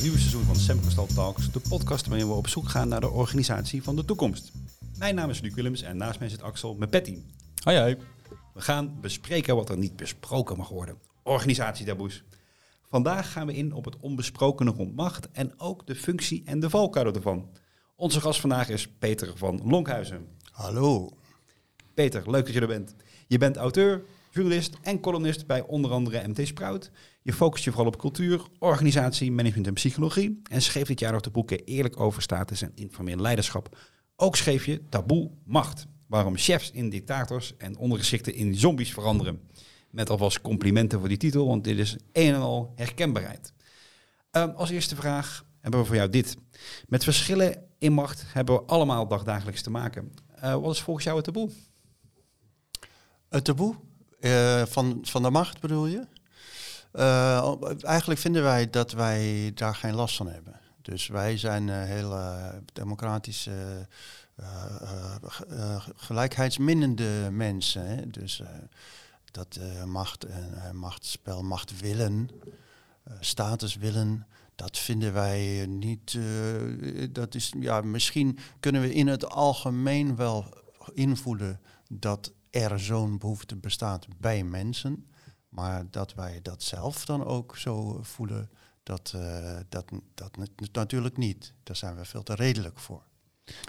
het 0.00 0.08
nieuwe 0.08 0.24
seizoen 0.28 0.54
van 0.54 0.56
Sam 0.90 1.06
Talks, 1.14 1.52
de 1.52 1.60
podcast 1.68 2.06
waarin 2.06 2.28
we 2.28 2.32
op 2.32 2.48
zoek 2.48 2.68
gaan 2.68 2.88
naar 2.88 3.00
de 3.00 3.10
organisatie 3.10 3.82
van 3.82 3.96
de 3.96 4.04
toekomst. 4.04 4.52
Mijn 4.98 5.14
naam 5.14 5.30
is 5.30 5.40
Luc 5.40 5.54
Willems 5.54 5.82
en 5.82 5.96
naast 5.96 6.18
mij 6.18 6.28
zit 6.28 6.42
Axel 6.42 6.74
met 6.74 6.90
Patty. 6.90 7.18
Hoi, 7.62 7.78
hoi. 7.78 7.96
We 8.54 8.60
gaan 8.60 9.00
bespreken 9.00 9.56
wat 9.56 9.68
er 9.68 9.78
niet 9.78 9.96
besproken 9.96 10.56
mag 10.56 10.68
worden. 10.68 10.98
Organisatietaboes. 11.22 12.24
Vandaag 12.88 13.32
gaan 13.32 13.46
we 13.46 13.54
in 13.54 13.72
op 13.72 13.84
het 13.84 13.96
onbesprokene 14.00 14.70
rond 14.70 14.96
macht 14.96 15.30
en 15.30 15.60
ook 15.60 15.86
de 15.86 15.94
functie 15.94 16.42
en 16.44 16.60
de 16.60 16.70
valkuilen 16.70 17.14
ervan. 17.14 17.48
Onze 17.96 18.20
gast 18.20 18.40
vandaag 18.40 18.68
is 18.68 18.88
Peter 18.88 19.32
van 19.36 19.60
Lonkhuizen. 19.64 20.28
Hallo. 20.50 21.10
Peter, 21.94 22.30
leuk 22.30 22.44
dat 22.44 22.54
je 22.54 22.60
er 22.60 22.66
bent. 22.66 22.94
Je 23.26 23.38
bent 23.38 23.56
auteur, 23.56 24.02
journalist 24.30 24.76
en 24.82 25.00
columnist 25.00 25.46
bij 25.46 25.62
onder 25.62 25.90
andere 25.90 26.28
MT 26.28 26.46
Sprout. 26.46 26.90
Je 27.22 27.32
focust 27.32 27.64
je 27.64 27.70
vooral 27.70 27.88
op 27.88 27.98
cultuur, 27.98 28.42
organisatie, 28.58 29.32
management 29.32 29.66
en 29.66 29.74
psychologie. 29.74 30.40
En 30.50 30.62
schreef 30.62 30.86
dit 30.86 31.00
jaar 31.00 31.12
nog 31.12 31.20
de 31.20 31.30
boeken 31.30 31.64
Eerlijk 31.64 32.00
over 32.00 32.22
status 32.22 32.62
en 32.62 32.72
informeel 32.74 33.16
leiderschap. 33.16 33.78
Ook 34.16 34.36
schreef 34.36 34.66
je 34.66 34.88
Taboe 34.88 35.30
Macht. 35.44 35.86
Waarom 36.06 36.36
chefs 36.36 36.70
in 36.70 36.90
dictators 36.90 37.56
en 37.56 37.76
ondergeschikten 37.76 38.34
in 38.34 38.54
zombies 38.54 38.92
veranderen. 38.92 39.40
Met 39.90 40.10
alvast 40.10 40.40
complimenten 40.40 40.98
voor 40.98 41.08
die 41.08 41.16
titel, 41.16 41.46
want 41.46 41.64
dit 41.64 41.78
is 41.78 41.96
een 42.12 42.34
en 42.34 42.40
al 42.40 42.72
herkenbaarheid. 42.74 43.52
Ehm, 44.30 44.50
als 44.50 44.70
eerste 44.70 44.96
vraag 44.96 45.44
hebben 45.60 45.80
we 45.80 45.86
voor 45.86 45.96
jou 45.96 46.10
dit. 46.10 46.36
Met 46.88 47.04
verschillen 47.04 47.62
in 47.78 47.92
macht 47.92 48.24
hebben 48.26 48.54
we 48.54 48.62
allemaal 48.62 49.08
dagdagelijks 49.08 49.62
te 49.62 49.70
maken. 49.70 50.12
Uh, 50.44 50.54
wat 50.54 50.74
is 50.74 50.80
volgens 50.80 51.04
jou 51.04 51.16
het 51.16 51.24
taboe? 51.24 51.50
Het 53.28 53.44
taboe? 53.44 53.74
Uh, 54.20 54.64
van, 54.64 54.98
van 55.02 55.22
de 55.22 55.30
macht 55.30 55.60
bedoel 55.60 55.86
je? 55.86 56.06
Uh, 56.92 57.54
eigenlijk 57.82 58.20
vinden 58.20 58.42
wij 58.42 58.70
dat 58.70 58.92
wij 58.92 59.50
daar 59.54 59.74
geen 59.74 59.94
last 59.94 60.16
van 60.16 60.28
hebben. 60.28 60.60
Dus 60.82 61.06
wij 61.06 61.38
zijn 61.38 61.68
uh, 61.68 61.82
heel 61.82 62.18
democratische, 62.72 63.86
gelijkheidsminnende 65.96 67.28
mensen. 67.30 67.86
Hè? 67.86 68.10
Dus 68.10 68.42
dat 69.30 69.58
macht 69.86 70.24
en 70.24 70.76
machtsspel, 70.76 71.42
macht 71.42 71.80
willen, 71.80 72.28
status 73.20 73.76
willen, 73.76 74.26
dat 74.54 74.78
vinden 74.78 75.12
wij 75.12 75.66
niet. 75.66 76.18
dat 77.10 77.34
is, 77.34 77.52
ja, 77.60 77.80
misschien 77.80 78.38
kunnen 78.60 78.80
we 78.80 78.94
in 78.94 79.06
het 79.06 79.30
algemeen 79.30 80.16
wel 80.16 80.44
invoelen 80.94 81.60
dat 81.88 82.32
er 82.50 82.80
zo'n 82.80 83.18
behoefte 83.18 83.56
bestaat 83.56 84.06
bij 84.18 84.44
mensen. 84.44 85.06
Maar 85.50 85.90
dat 85.90 86.14
wij 86.14 86.42
dat 86.42 86.62
zelf 86.62 87.04
dan 87.04 87.24
ook 87.24 87.56
zo 87.56 88.02
voelen, 88.02 88.50
dat, 88.82 89.12
uh, 89.16 89.56
dat, 89.68 89.84
dat 90.14 90.36
natuurlijk 90.56 91.16
niet. 91.16 91.52
Daar 91.62 91.76
zijn 91.76 91.96
we 91.96 92.04
veel 92.04 92.22
te 92.22 92.34
redelijk 92.34 92.78
voor. 92.78 93.02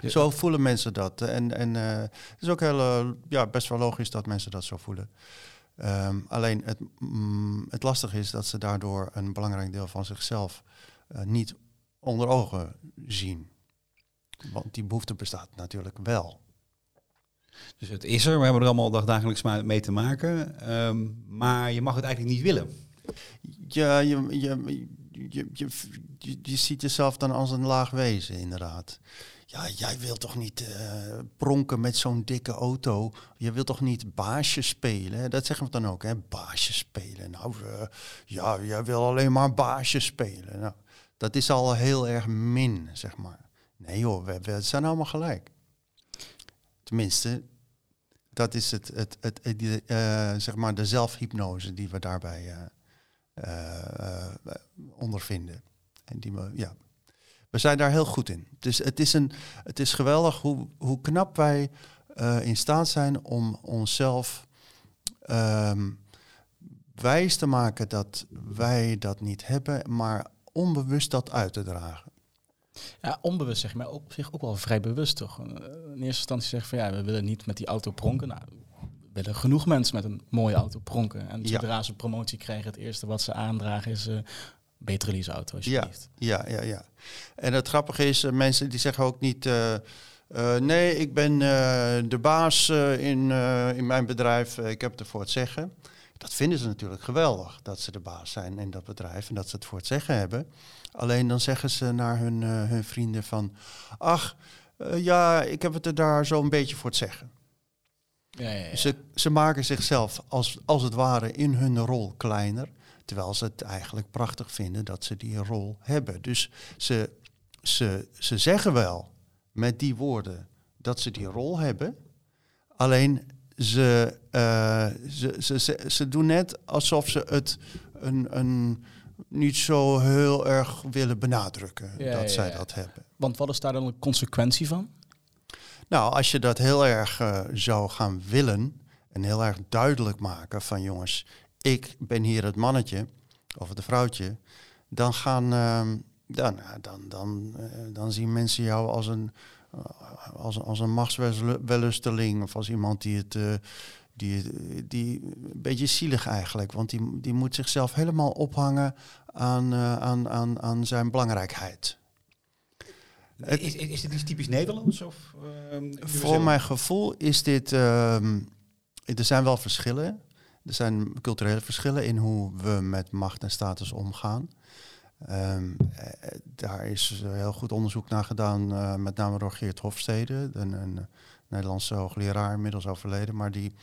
Zo 0.06 0.30
voelen 0.30 0.62
mensen 0.62 0.92
dat. 0.92 1.20
En, 1.20 1.56
en 1.56 1.74
uh, 1.74 1.96
het 2.10 2.36
is 2.40 2.48
ook 2.48 2.60
heel, 2.60 2.78
uh, 2.78 3.10
ja, 3.28 3.46
best 3.46 3.68
wel 3.68 3.78
logisch 3.78 4.10
dat 4.10 4.26
mensen 4.26 4.50
dat 4.50 4.64
zo 4.64 4.76
voelen. 4.76 5.10
Um, 5.76 6.24
alleen 6.28 6.62
het, 6.64 6.78
mm, 6.98 7.66
het 7.70 7.82
lastige 7.82 8.18
is 8.18 8.30
dat 8.30 8.46
ze 8.46 8.58
daardoor 8.58 9.10
een 9.12 9.32
belangrijk 9.32 9.72
deel 9.72 9.86
van 9.86 10.04
zichzelf 10.04 10.62
niet 11.24 11.54
onder 11.98 12.28
ogen 12.28 12.76
zien. 13.06 13.50
Want 14.52 14.74
die 14.74 14.84
behoefte 14.84 15.14
bestaat 15.14 15.48
natuurlijk 15.56 15.98
wel. 16.02 16.41
Dus 17.76 17.88
het 17.88 18.04
is 18.04 18.26
er, 18.26 18.38
we 18.38 18.44
hebben 18.44 18.62
er 18.62 18.68
allemaal 18.68 18.90
dagdagelijks 18.90 19.42
mee 19.42 19.80
te 19.80 19.92
maken. 19.92 20.54
Um, 20.72 21.24
maar 21.28 21.72
je 21.72 21.82
mag 21.82 21.94
het 21.94 22.04
eigenlijk 22.04 22.34
niet 22.34 22.44
willen. 22.44 22.70
Ja, 23.68 23.98
je, 23.98 24.26
je, 24.30 24.62
je, 25.28 25.48
je, 25.52 26.38
je, 26.42 26.56
ziet 26.56 26.82
jezelf 26.82 27.16
dan 27.16 27.30
als 27.30 27.50
een 27.50 27.66
laag 27.66 27.90
wezen, 27.90 28.38
inderdaad. 28.38 28.98
Ja, 29.46 29.68
jij 29.68 29.98
wilt 29.98 30.20
toch 30.20 30.36
niet 30.36 30.60
uh, 30.60 31.18
pronken 31.36 31.80
met 31.80 31.96
zo'n 31.96 32.22
dikke 32.24 32.52
auto? 32.52 33.12
Je 33.36 33.52
wilt 33.52 33.66
toch 33.66 33.80
niet 33.80 34.14
baasje 34.14 34.62
spelen? 34.62 35.30
Dat 35.30 35.46
zeggen 35.46 35.66
we 35.66 35.72
dan 35.72 35.86
ook, 35.86 36.02
hè? 36.02 36.16
Baasje 36.16 36.72
spelen. 36.72 37.30
Nou, 37.30 37.54
uh, 37.64 37.82
ja, 38.26 38.62
jij 38.62 38.84
wil 38.84 39.04
alleen 39.04 39.32
maar 39.32 39.54
baasje 39.54 40.00
spelen. 40.00 40.60
Nou, 40.60 40.72
dat 41.16 41.36
is 41.36 41.50
al 41.50 41.74
heel 41.74 42.08
erg 42.08 42.26
min, 42.26 42.88
zeg 42.92 43.16
maar. 43.16 43.48
Nee 43.76 44.08
we, 44.08 44.38
we 44.42 44.60
zijn 44.60 44.84
allemaal 44.84 45.04
gelijk. 45.04 45.50
Tenminste, 46.82 47.42
dat 48.30 48.54
is 48.54 48.70
het, 48.70 48.90
het, 48.94 49.18
het, 49.20 49.62
uh, 49.62 50.34
zeg 50.36 50.54
maar 50.54 50.74
de 50.74 50.86
zelfhypnose 50.86 51.74
die 51.74 51.88
we 51.88 51.98
daarbij 51.98 52.70
uh, 53.34 54.34
ondervinden. 54.90 55.62
En 56.04 56.20
die 56.20 56.32
we, 56.32 56.50
ja, 56.54 56.74
we 57.50 57.58
zijn 57.58 57.78
daar 57.78 57.90
heel 57.90 58.04
goed 58.04 58.28
in. 58.28 58.48
Dus 58.58 58.78
het 58.78 59.00
is, 59.00 59.12
een, 59.12 59.32
het 59.64 59.78
is 59.78 59.92
geweldig 59.92 60.40
hoe, 60.40 60.68
hoe 60.78 61.00
knap 61.00 61.36
wij 61.36 61.70
in 62.42 62.56
staat 62.56 62.88
zijn 62.88 63.24
om 63.24 63.58
onszelf 63.62 64.46
um, 65.30 66.02
wijs 66.94 67.36
te 67.36 67.46
maken 67.46 67.88
dat 67.88 68.26
wij 68.48 68.98
dat 68.98 69.20
niet 69.20 69.46
hebben, 69.46 69.94
maar 69.94 70.26
onbewust 70.52 71.10
dat 71.10 71.30
uit 71.30 71.52
te 71.52 71.62
dragen. 71.62 72.12
Ja, 73.02 73.18
onbewust 73.20 73.60
zeg 73.60 73.74
maar 73.74 73.88
op 73.90 74.12
zich 74.12 74.32
ook 74.32 74.40
wel 74.40 74.56
vrij 74.56 74.80
bewust 74.80 75.16
toch. 75.16 75.38
In 75.38 75.56
eerste 75.92 76.04
instantie 76.04 76.48
zeggen 76.48 76.68
van 76.68 76.78
ja, 76.78 76.90
we 76.90 77.02
willen 77.02 77.24
niet 77.24 77.46
met 77.46 77.56
die 77.56 77.66
auto 77.66 77.90
pronken. 77.90 78.28
Nou, 78.28 78.40
we 78.80 79.08
willen 79.12 79.34
genoeg 79.34 79.66
mensen 79.66 79.94
met 79.94 80.04
een 80.04 80.22
mooie 80.28 80.54
auto 80.54 80.78
pronken. 80.78 81.28
En 81.28 81.46
zodra 81.46 81.74
ja. 81.74 81.82
ze 81.82 81.94
promotie 81.94 82.38
krijgen, 82.38 82.66
het 82.66 82.76
eerste 82.76 83.06
wat 83.06 83.22
ze 83.22 83.32
aandragen 83.32 83.90
is 83.90 84.08
uh, 84.08 84.18
betere 84.78 85.12
leaseauto 85.12 85.56
alsjeblieft. 85.56 86.08
Ja, 86.14 86.44
ja, 86.48 86.54
ja, 86.54 86.62
ja. 86.62 86.84
En 87.34 87.52
het 87.52 87.68
grappige 87.68 88.08
is, 88.08 88.24
uh, 88.24 88.32
mensen 88.32 88.70
die 88.70 88.78
zeggen 88.78 89.04
ook 89.04 89.20
niet... 89.20 89.46
Uh, 89.46 89.74
uh, 90.28 90.56
nee, 90.56 90.96
ik 90.96 91.14
ben 91.14 91.38
de 92.08 92.18
baas 92.20 92.68
in, 92.98 93.30
in 93.76 93.86
mijn 93.86 94.06
bedrijf, 94.06 94.58
ik 94.58 94.80
heb 94.80 94.90
het 94.90 95.00
ervoor 95.00 95.20
het 95.20 95.30
zeggen. 95.30 95.72
Dat 96.22 96.34
vinden 96.34 96.58
ze 96.58 96.66
natuurlijk 96.66 97.02
geweldig, 97.02 97.60
dat 97.62 97.80
ze 97.80 97.90
de 97.90 98.00
baas 98.00 98.32
zijn 98.32 98.58
in 98.58 98.70
dat 98.70 98.84
bedrijf 98.84 99.28
en 99.28 99.34
dat 99.34 99.48
ze 99.48 99.56
het 99.56 99.64
voor 99.64 99.78
het 99.78 99.86
zeggen 99.86 100.16
hebben. 100.16 100.52
Alleen 100.92 101.28
dan 101.28 101.40
zeggen 101.40 101.70
ze 101.70 101.92
naar 101.92 102.18
hun, 102.18 102.40
uh, 102.40 102.68
hun 102.68 102.84
vrienden 102.84 103.22
van, 103.22 103.54
ach, 103.98 104.36
uh, 104.78 105.04
ja, 105.04 105.42
ik 105.42 105.62
heb 105.62 105.72
het 105.72 105.86
er 105.86 105.94
daar 105.94 106.26
zo 106.26 106.42
een 106.42 106.48
beetje 106.48 106.76
voor 106.76 106.90
het 106.90 106.98
zeggen. 106.98 107.30
Ja, 108.30 108.50
ja, 108.50 108.66
ja. 108.66 108.76
Ze, 108.76 108.94
ze 109.14 109.30
maken 109.30 109.64
zichzelf 109.64 110.22
als, 110.28 110.58
als 110.64 110.82
het 110.82 110.94
ware 110.94 111.32
in 111.32 111.54
hun 111.54 111.78
rol 111.78 112.14
kleiner, 112.16 112.68
terwijl 113.04 113.34
ze 113.34 113.44
het 113.44 113.62
eigenlijk 113.62 114.10
prachtig 114.10 114.52
vinden 114.52 114.84
dat 114.84 115.04
ze 115.04 115.16
die 115.16 115.36
rol 115.36 115.76
hebben. 115.80 116.22
Dus 116.22 116.50
ze, 116.76 117.10
ze, 117.62 118.08
ze 118.18 118.38
zeggen 118.38 118.72
wel 118.72 119.12
met 119.52 119.78
die 119.78 119.94
woorden 119.94 120.48
dat 120.76 121.00
ze 121.00 121.10
die 121.10 121.26
rol 121.26 121.58
hebben, 121.58 121.96
alleen 122.76 123.30
ze, 123.62 124.18
uh, 124.30 124.86
ze, 125.10 125.36
ze, 125.38 125.58
ze, 125.58 125.84
ze, 125.86 126.08
doen 126.08 126.26
net 126.26 126.66
alsof 126.66 127.08
ze 127.08 127.24
het 127.28 127.58
een, 127.92 128.26
een 128.38 128.84
niet 129.28 129.56
zo 129.56 129.98
heel 129.98 130.46
erg 130.46 130.82
willen 130.90 131.18
benadrukken 131.18 131.94
ja, 131.98 132.12
dat 132.12 132.22
ja, 132.22 132.28
zij 132.28 132.48
ja. 132.48 132.56
dat 132.56 132.74
hebben. 132.74 133.04
Want 133.16 133.36
wat 133.36 133.48
is 133.48 133.60
daar 133.60 133.72
dan 133.72 133.86
de 133.86 133.94
consequentie 133.98 134.68
van? 134.68 134.88
Nou, 135.88 136.12
als 136.12 136.30
je 136.30 136.38
dat 136.38 136.58
heel 136.58 136.86
erg 136.86 137.20
uh, 137.20 137.40
zou 137.52 137.90
gaan 137.90 138.22
willen 138.28 138.80
en 139.12 139.22
heel 139.22 139.44
erg 139.44 139.58
duidelijk 139.68 140.20
maken 140.20 140.62
van 140.62 140.82
jongens, 140.82 141.26
ik 141.60 141.96
ben 141.98 142.22
hier 142.22 142.44
het 142.44 142.56
mannetje 142.56 143.06
of 143.58 143.68
het 143.68 143.84
vrouwtje, 143.84 144.36
dan 144.88 145.14
gaan 145.14 145.52
uh, 145.52 145.80
dan, 146.26 146.58
dan, 146.80 147.08
dan, 147.08 147.54
uh, 147.58 147.64
dan 147.92 148.12
zien 148.12 148.32
mensen 148.32 148.64
jou 148.64 148.88
als 148.88 149.06
een, 149.06 149.32
als, 150.32 150.60
als 150.60 150.80
een 150.80 150.92
machtswellusteling 150.94 152.42
of 152.42 152.56
als 152.56 152.70
iemand 152.70 153.02
die 153.02 153.16
het 153.16 153.60
die, 154.14 154.44
die 154.88 155.20
een 155.22 155.62
beetje 155.62 155.86
zielig 155.86 156.26
eigenlijk, 156.26 156.72
want 156.72 156.90
die, 156.90 157.20
die 157.20 157.32
moet 157.32 157.54
zichzelf 157.54 157.94
helemaal 157.94 158.30
ophangen 158.30 158.94
aan, 159.26 159.72
uh, 159.72 159.96
aan, 159.96 160.28
aan, 160.28 160.62
aan 160.62 160.86
zijn 160.86 161.10
belangrijkheid. 161.10 161.98
Is, 163.44 163.58
is, 163.58 163.74
is 163.74 164.00
dit 164.00 164.12
iets 164.12 164.24
typisch 164.24 164.48
Nederlands? 164.48 165.02
Of, 165.02 165.34
uh, 165.72 165.92
voor 166.00 166.40
mijn 166.40 166.60
gevoel 166.60 167.14
is 167.14 167.42
dit. 167.42 167.72
Uh, 167.72 168.14
er 169.04 169.24
zijn 169.24 169.44
wel 169.44 169.56
verschillen. 169.56 170.20
Er 170.64 170.74
zijn 170.74 171.20
culturele 171.20 171.60
verschillen 171.60 172.06
in 172.06 172.16
hoe 172.16 172.52
we 172.56 172.80
met 172.82 173.10
macht 173.10 173.42
en 173.42 173.50
status 173.50 173.92
omgaan. 173.92 174.48
Um, 175.30 175.76
daar 176.44 176.86
is 176.86 177.22
heel 177.24 177.52
goed 177.52 177.72
onderzoek 177.72 178.08
naar 178.08 178.24
gedaan, 178.24 178.72
uh, 178.72 178.94
met 178.94 179.16
name 179.16 179.38
door 179.38 179.52
Geert 179.52 179.78
Hofstede, 179.78 180.50
een, 180.52 180.72
een 180.72 181.06
Nederlandse 181.48 181.94
hoogleraar, 181.94 182.52
inmiddels 182.52 182.86
overleden, 182.86 183.36
maar 183.36 183.50
die 183.50 183.74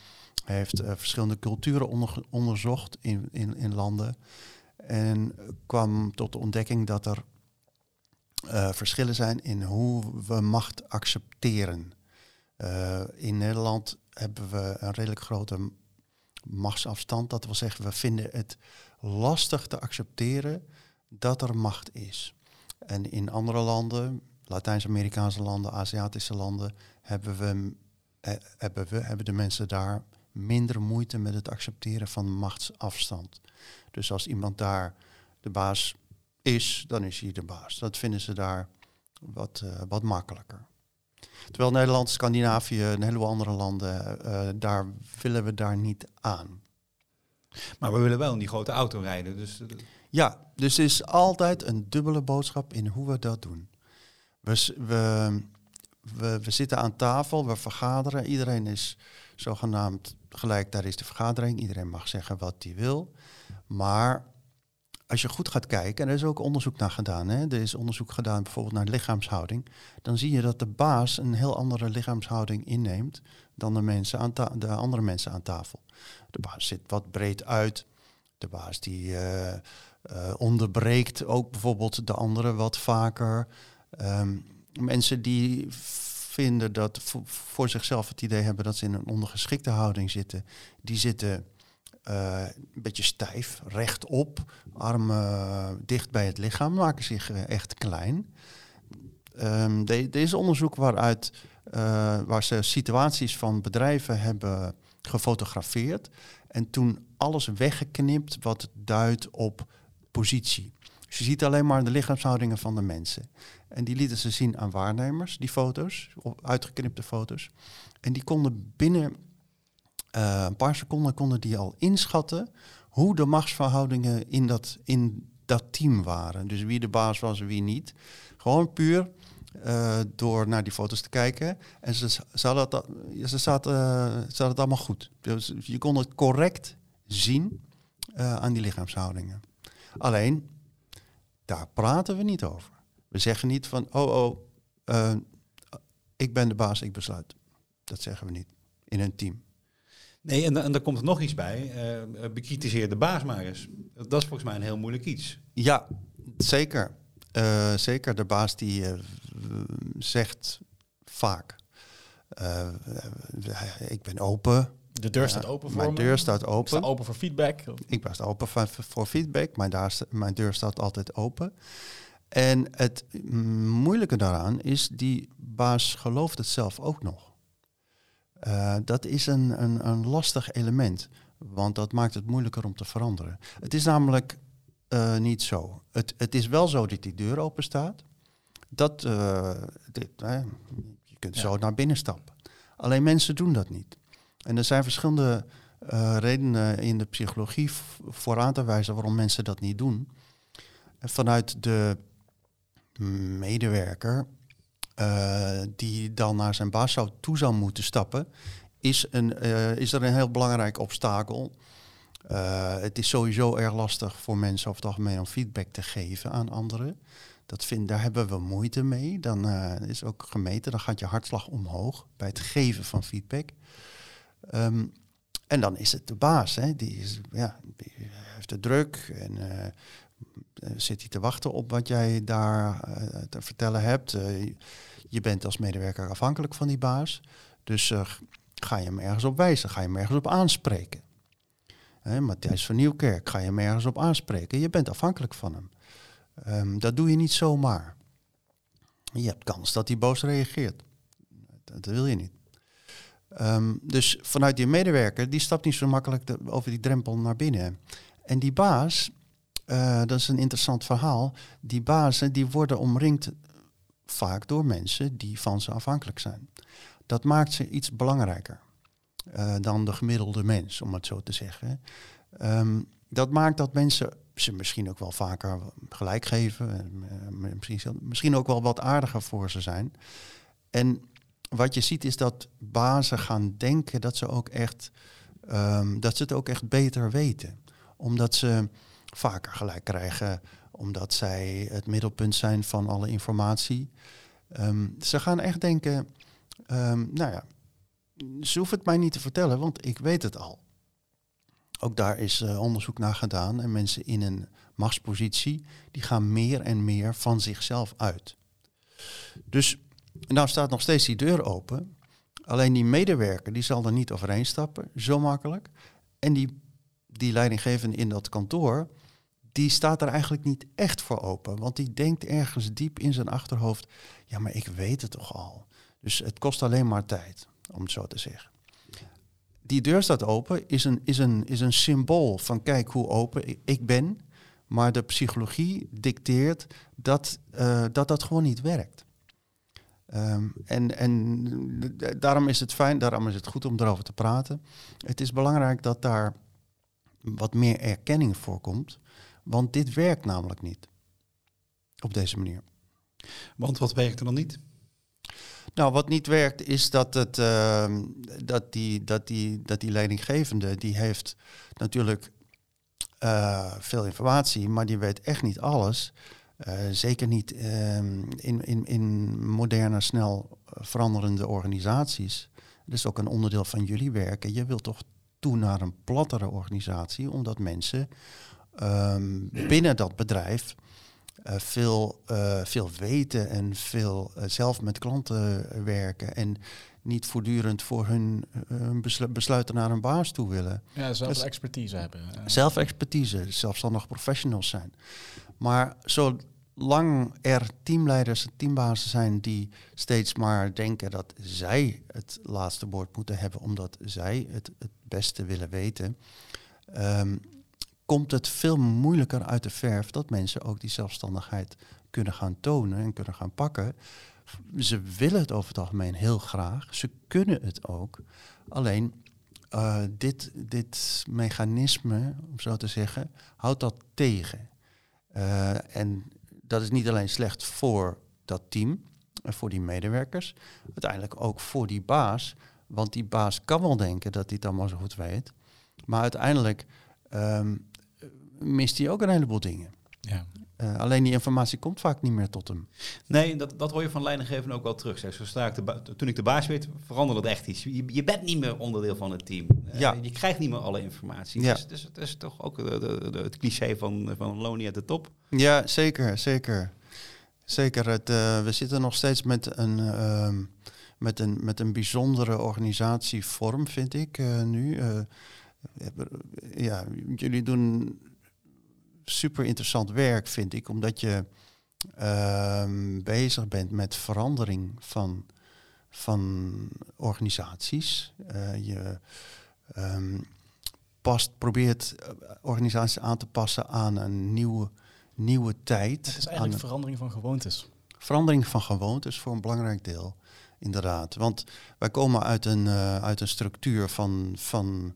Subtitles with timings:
[0.44, 4.16] heeft verschillende culturen onder, onderzocht in, in, in landen.
[4.76, 5.34] En
[5.66, 7.24] kwam tot de ontdekking dat er
[8.74, 11.92] verschillen zijn in hoe we macht accepteren.
[13.14, 15.70] In Nederland hebben we een redelijk grote
[16.44, 17.30] machtsafstand.
[17.30, 18.56] Dat wil zeggen, we vinden het
[19.00, 20.66] lastig te accepteren
[21.10, 22.34] dat er macht is.
[22.78, 27.72] En in andere landen, Latijns-Amerikaanse landen, Aziatische landen, hebben, we,
[28.20, 30.02] eh, hebben, hebben de mensen daar
[30.32, 33.40] minder moeite met het accepteren van machtsafstand.
[33.90, 34.94] Dus als iemand daar
[35.40, 35.94] de baas
[36.42, 37.78] is, dan is hij de baas.
[37.78, 38.68] Dat vinden ze daar
[39.20, 40.66] wat, uh, wat makkelijker.
[41.44, 44.86] Terwijl Nederland, Scandinavië en een heleboel andere landen, uh, daar
[45.22, 46.62] willen we daar niet aan.
[47.78, 49.36] Maar we willen wel in die grote auto rijden.
[49.36, 49.62] Dus...
[50.10, 53.68] Ja, dus er is altijd een dubbele boodschap in hoe we dat doen.
[54.40, 58.26] We, we, we, zitten aan tafel, we vergaderen.
[58.26, 58.96] Iedereen is
[59.36, 61.60] zogenaamd gelijk, daar is de vergadering.
[61.60, 63.12] Iedereen mag zeggen wat hij wil.
[63.66, 64.26] Maar
[65.06, 67.46] als je goed gaat kijken, en er is ook onderzoek naar gedaan, hè?
[67.46, 69.66] er is onderzoek gedaan bijvoorbeeld naar lichaamshouding,
[70.02, 73.22] dan zie je dat de baas een heel andere lichaamshouding inneemt
[73.54, 75.80] dan de, mensen aan de andere mensen aan tafel.
[76.30, 77.86] De baas zit wat breed uit,
[78.38, 79.54] de baas die uh,
[80.12, 83.46] uh, onderbreekt ook bijvoorbeeld de anderen wat vaker.
[84.00, 84.46] Um,
[84.80, 85.66] mensen die
[86.28, 90.44] vinden dat voor, zichzelf het idee hebben dat ze in een ondergeschikte houding zitten,
[90.82, 91.44] die zitten
[92.08, 92.42] uh,
[92.74, 98.34] een beetje stijf, rechtop, armen dicht bij het lichaam, maken zich uh, echt klein.
[99.42, 101.32] Um, er is onderzoek waaruit,
[102.26, 106.10] waar ze situaties van bedrijven hebben gefotografeerd
[106.48, 109.66] en toen alles weggeknipt wat duidt op
[110.10, 110.72] positie.
[111.06, 113.30] Dus je ziet alleen maar de lichaamshoudingen van de mensen.
[113.68, 116.10] En die lieten ze zien aan waarnemers, die foto's,
[116.42, 117.50] uitgeknipte foto's.
[118.00, 119.16] En die konden binnen
[120.16, 122.48] uh, een paar seconden konden die al inschatten
[122.88, 126.48] hoe de machtsverhoudingen in dat, in dat team waren.
[126.48, 127.94] Dus wie de baas was en wie niet.
[128.36, 129.10] Gewoon puur
[129.66, 131.58] uh, door naar die foto's te kijken.
[131.80, 132.22] En ze, ze,
[132.54, 132.86] dat,
[133.24, 133.72] ze, zaten,
[134.32, 135.10] ze het allemaal goed.
[135.20, 136.76] Dus je kon het correct
[137.06, 137.64] zien
[138.14, 139.40] aan die lichaamshoudingen.
[139.98, 140.50] Alleen,
[141.44, 142.72] daar praten we niet over.
[143.08, 144.36] We zeggen niet van, oh,
[144.84, 145.16] oh,
[146.16, 147.34] ik ben de baas, ik besluit.
[147.84, 148.54] Dat zeggen we niet
[148.84, 149.42] in een team.
[150.20, 151.72] Nee, en, en daar komt er nog iets bij.
[152.14, 153.68] Uh, bekritiseer de baas maar eens.
[153.94, 155.40] Dat is volgens mij een heel moeilijk iets.
[155.52, 155.86] Ja,
[156.36, 156.96] zeker.
[157.36, 158.84] Uh, zeker de baas die
[159.98, 160.60] zegt
[161.04, 161.56] vaak,
[163.88, 164.79] ik ben open.
[165.00, 165.98] De deur staat open voor Mijn me.
[165.98, 166.60] deur staat open.
[166.60, 167.60] Ik sta open voor feedback.
[167.86, 169.56] Ik sta open voor, voor feedback.
[169.56, 171.52] Mijn, daar, mijn deur staat altijd open.
[172.28, 173.04] En het
[173.64, 177.32] moeilijke daaraan is, die baas gelooft het zelf ook nog.
[178.42, 181.08] Uh, dat is een, een, een, lastig element,
[181.38, 183.38] want dat maakt het moeilijker om te veranderen.
[183.60, 184.38] Het is namelijk
[184.88, 185.82] uh, niet zo.
[185.92, 188.04] Het, het, is wel zo dat die deur open staat.
[188.68, 189.62] Dat, uh,
[189.92, 190.08] dit,
[191.04, 191.40] je kunt ja.
[191.40, 192.34] zo naar binnen stappen.
[192.76, 193.98] Alleen mensen doen dat niet.
[194.40, 195.44] En er zijn verschillende
[196.18, 197.70] redenen in de psychologie
[198.08, 200.08] voor aan te wijzen waarom mensen dat niet doen.
[201.00, 201.96] Vanuit de
[203.38, 204.26] medewerker
[205.00, 208.26] uh, die dan naar zijn baas zou toe zou moeten stappen,
[208.80, 211.52] is, een, uh, is er een heel belangrijk obstakel.
[212.80, 216.48] Het is sowieso erg lastig voor mensen over het algemeen om feedback te geven aan
[216.48, 217.00] anderen.
[217.46, 219.20] Dat vind, daar hebben we moeite mee.
[219.20, 219.48] Dan
[219.80, 223.50] is ook gemeten, dan gaat je hartslag omhoog bij het geven van feedback.
[224.54, 224.92] Um,
[225.46, 226.76] en dan is het de baas, hè?
[226.76, 227.92] Die, ja, die
[228.34, 229.38] heeft de druk en
[230.76, 232.80] zit hij te wachten op wat jij daar
[233.28, 234.16] te vertellen hebt.
[235.08, 237.22] Je bent als medewerker afhankelijk van die baas.
[237.64, 237.92] Dus
[238.54, 241.00] ga je hem ergens op wijzen, ga je hem ergens op aanspreken.
[242.00, 244.58] Hè, Matthijs van Nieuwkerk, ga je hem ergens op aanspreken.
[244.58, 245.70] Je bent afhankelijk van hem.
[246.46, 247.96] Um, dat doe je niet zomaar.
[249.12, 250.82] Je hebt kans dat hij boos reageert.
[251.64, 252.32] Dat wil je niet.
[253.38, 257.78] Um, dus vanuit die medewerker, die stapt niet zo makkelijk over die drempel naar binnen.
[258.24, 259.10] En die baas,
[259.66, 261.34] uh, dat is een interessant verhaal.
[261.60, 263.30] Die bazen die worden omringd
[264.06, 266.48] vaak door mensen die van ze afhankelijk zijn.
[267.06, 268.60] Dat maakt ze iets belangrijker
[269.36, 271.80] uh, dan de gemiddelde mens, om het zo te zeggen.
[272.42, 278.36] Um, dat maakt dat mensen ze misschien ook wel vaker gelijk geven, uh, misschien, misschien
[278.36, 279.92] ook wel wat aardiger voor ze zijn.
[280.70, 281.02] En
[281.56, 284.90] wat je ziet is dat bazen gaan denken dat ze ook echt,
[285.48, 287.60] um, dat ze het ook echt beter weten.
[287.96, 288.68] Omdat ze
[289.04, 293.90] vaker gelijk krijgen omdat zij het middelpunt zijn van alle informatie.
[294.58, 296.08] Um, ze gaan echt denken,
[296.66, 297.44] um, nou ja,
[298.42, 300.58] ze hoeft het mij niet te vertellen, want ik weet het al.
[301.80, 306.60] Ook daar is uh, onderzoek naar gedaan en mensen in een machtspositie, die gaan meer
[306.60, 308.36] en meer van zichzelf uit.
[309.44, 309.78] Dus
[310.28, 311.96] nou staat nog steeds die deur open.
[312.44, 315.68] Alleen die medewerker, die zal er niet overheen stappen, zo makkelijk.
[316.18, 316.60] En die,
[317.06, 318.88] die leidinggevende in dat kantoor,
[319.52, 321.58] die staat er eigenlijk niet echt voor open.
[321.58, 323.88] Want die denkt ergens diep in zijn achterhoofd,
[324.26, 325.66] ja, maar ik weet het toch al.
[326.00, 328.50] Dus het kost alleen maar tijd, om het zo te zeggen.
[329.62, 333.56] Die deur staat open, is een, is een, is een symbool van kijk hoe open
[333.64, 334.18] ik ben.
[334.66, 339.04] Maar de psychologie dicteert dat uh, dat, dat gewoon niet werkt.
[340.14, 344.62] Um, en, en daarom is het fijn, daarom is het goed om erover te praten.
[345.06, 346.34] Het is belangrijk dat daar
[347.20, 348.98] wat meer erkenning voorkomt.
[349.42, 350.88] Want dit werkt namelijk niet.
[352.02, 352.62] Op deze manier.
[353.56, 354.58] Want wat werkt er dan niet?
[355.74, 357.96] Nou, wat niet werkt is dat, het, uh,
[358.44, 361.36] dat, die, dat, die, dat die leidinggevende, die heeft
[361.74, 362.30] natuurlijk
[363.24, 366.12] uh, veel informatie, maar die weet echt niet alles.
[366.68, 372.48] Uh, zeker niet uh, in, in, in moderne, snel veranderende organisaties.
[372.84, 374.54] Dat is ook een onderdeel van jullie werken.
[374.54, 375.02] Je wilt toch
[375.38, 378.08] toe naar een plattere organisatie, omdat mensen
[378.82, 380.74] um, binnen dat bedrijf
[381.44, 386.36] uh, veel, uh, veel weten en veel uh, zelf met klanten werken.
[386.36, 386.56] En
[387.02, 388.44] niet voortdurend voor hun
[389.30, 390.82] besluiten naar een baas toe willen.
[390.92, 392.20] Ja, zelf dus expertise hebben.
[392.46, 394.92] Zelf expertise, zelfstandig professionals zijn.
[395.56, 395.96] Maar
[396.80, 403.16] zolang er teamleiders en teambazen zijn die steeds maar denken dat zij het laatste woord
[403.16, 406.16] moeten hebben, omdat zij het het beste willen weten.
[406.96, 407.40] Um,
[408.06, 411.76] komt het veel moeilijker uit de verf dat mensen ook die zelfstandigheid
[412.10, 413.96] kunnen gaan tonen en kunnen gaan pakken.
[414.78, 418.22] Ze willen het over het algemeen heel graag, ze kunnen het ook.
[418.68, 419.24] Alleen
[419.74, 424.68] uh, dit, dit mechanisme, om zo te zeggen, houdt dat tegen.
[425.36, 426.24] Uh, en
[426.70, 429.02] dat is niet alleen slecht voor dat team
[429.42, 430.54] en voor die medewerkers,
[430.86, 432.54] uiteindelijk ook voor die baas.
[432.86, 435.52] Want die baas kan wel denken dat hij het allemaal zo goed weet.
[436.04, 436.84] Maar uiteindelijk
[437.30, 437.88] um,
[438.58, 439.92] mist hij ook een heleboel dingen.
[440.20, 440.46] Ja.
[440.82, 442.88] Uh, alleen die informatie komt vaak niet meer tot hem.
[443.26, 445.18] Nee, dat, dat hoor je van leidinggevenden ook wel terug.
[445.18, 445.40] Zeg.
[445.40, 447.82] Ik de toen ik de baas werd, veranderde het echt iets.
[447.84, 449.66] Je, je bent niet meer onderdeel van het team.
[449.94, 450.16] Uh, ja.
[450.22, 451.62] Je krijgt niet meer alle informatie.
[451.62, 451.74] Ja.
[451.74, 455.04] Dus, dus het is toch ook de, de, het cliché van, van Lonely at de
[455.04, 455.30] top.
[455.48, 456.92] Ja, zeker, zeker.
[457.64, 458.08] Zeker.
[458.08, 460.62] Het, uh, we zitten nog steeds met een, ehm,
[461.18, 465.00] met een, met een bijzondere organisatievorm, vind ik nu.
[466.76, 467.04] ja,
[467.36, 468.18] jullie doen
[469.30, 471.44] super interessant werk, vind ik, omdat je
[472.18, 472.84] uh,
[473.22, 475.46] bezig bent met verandering van,
[476.10, 476.72] van
[477.16, 478.32] organisaties.
[478.54, 479.18] Uh, je
[479.96, 480.46] um,
[481.20, 484.90] past, probeert eh, organisaties aan te passen aan een nieuwe,
[485.34, 486.26] nieuwe tijd.
[486.26, 487.88] Het is eigenlijk verandering van gewoontes.
[488.18, 490.36] Verandering van gewoontes voor een belangrijk deel,
[490.78, 491.34] inderdaad.
[491.34, 491.64] Want
[491.98, 495.14] wij komen uit een, uh, uit een structuur van, van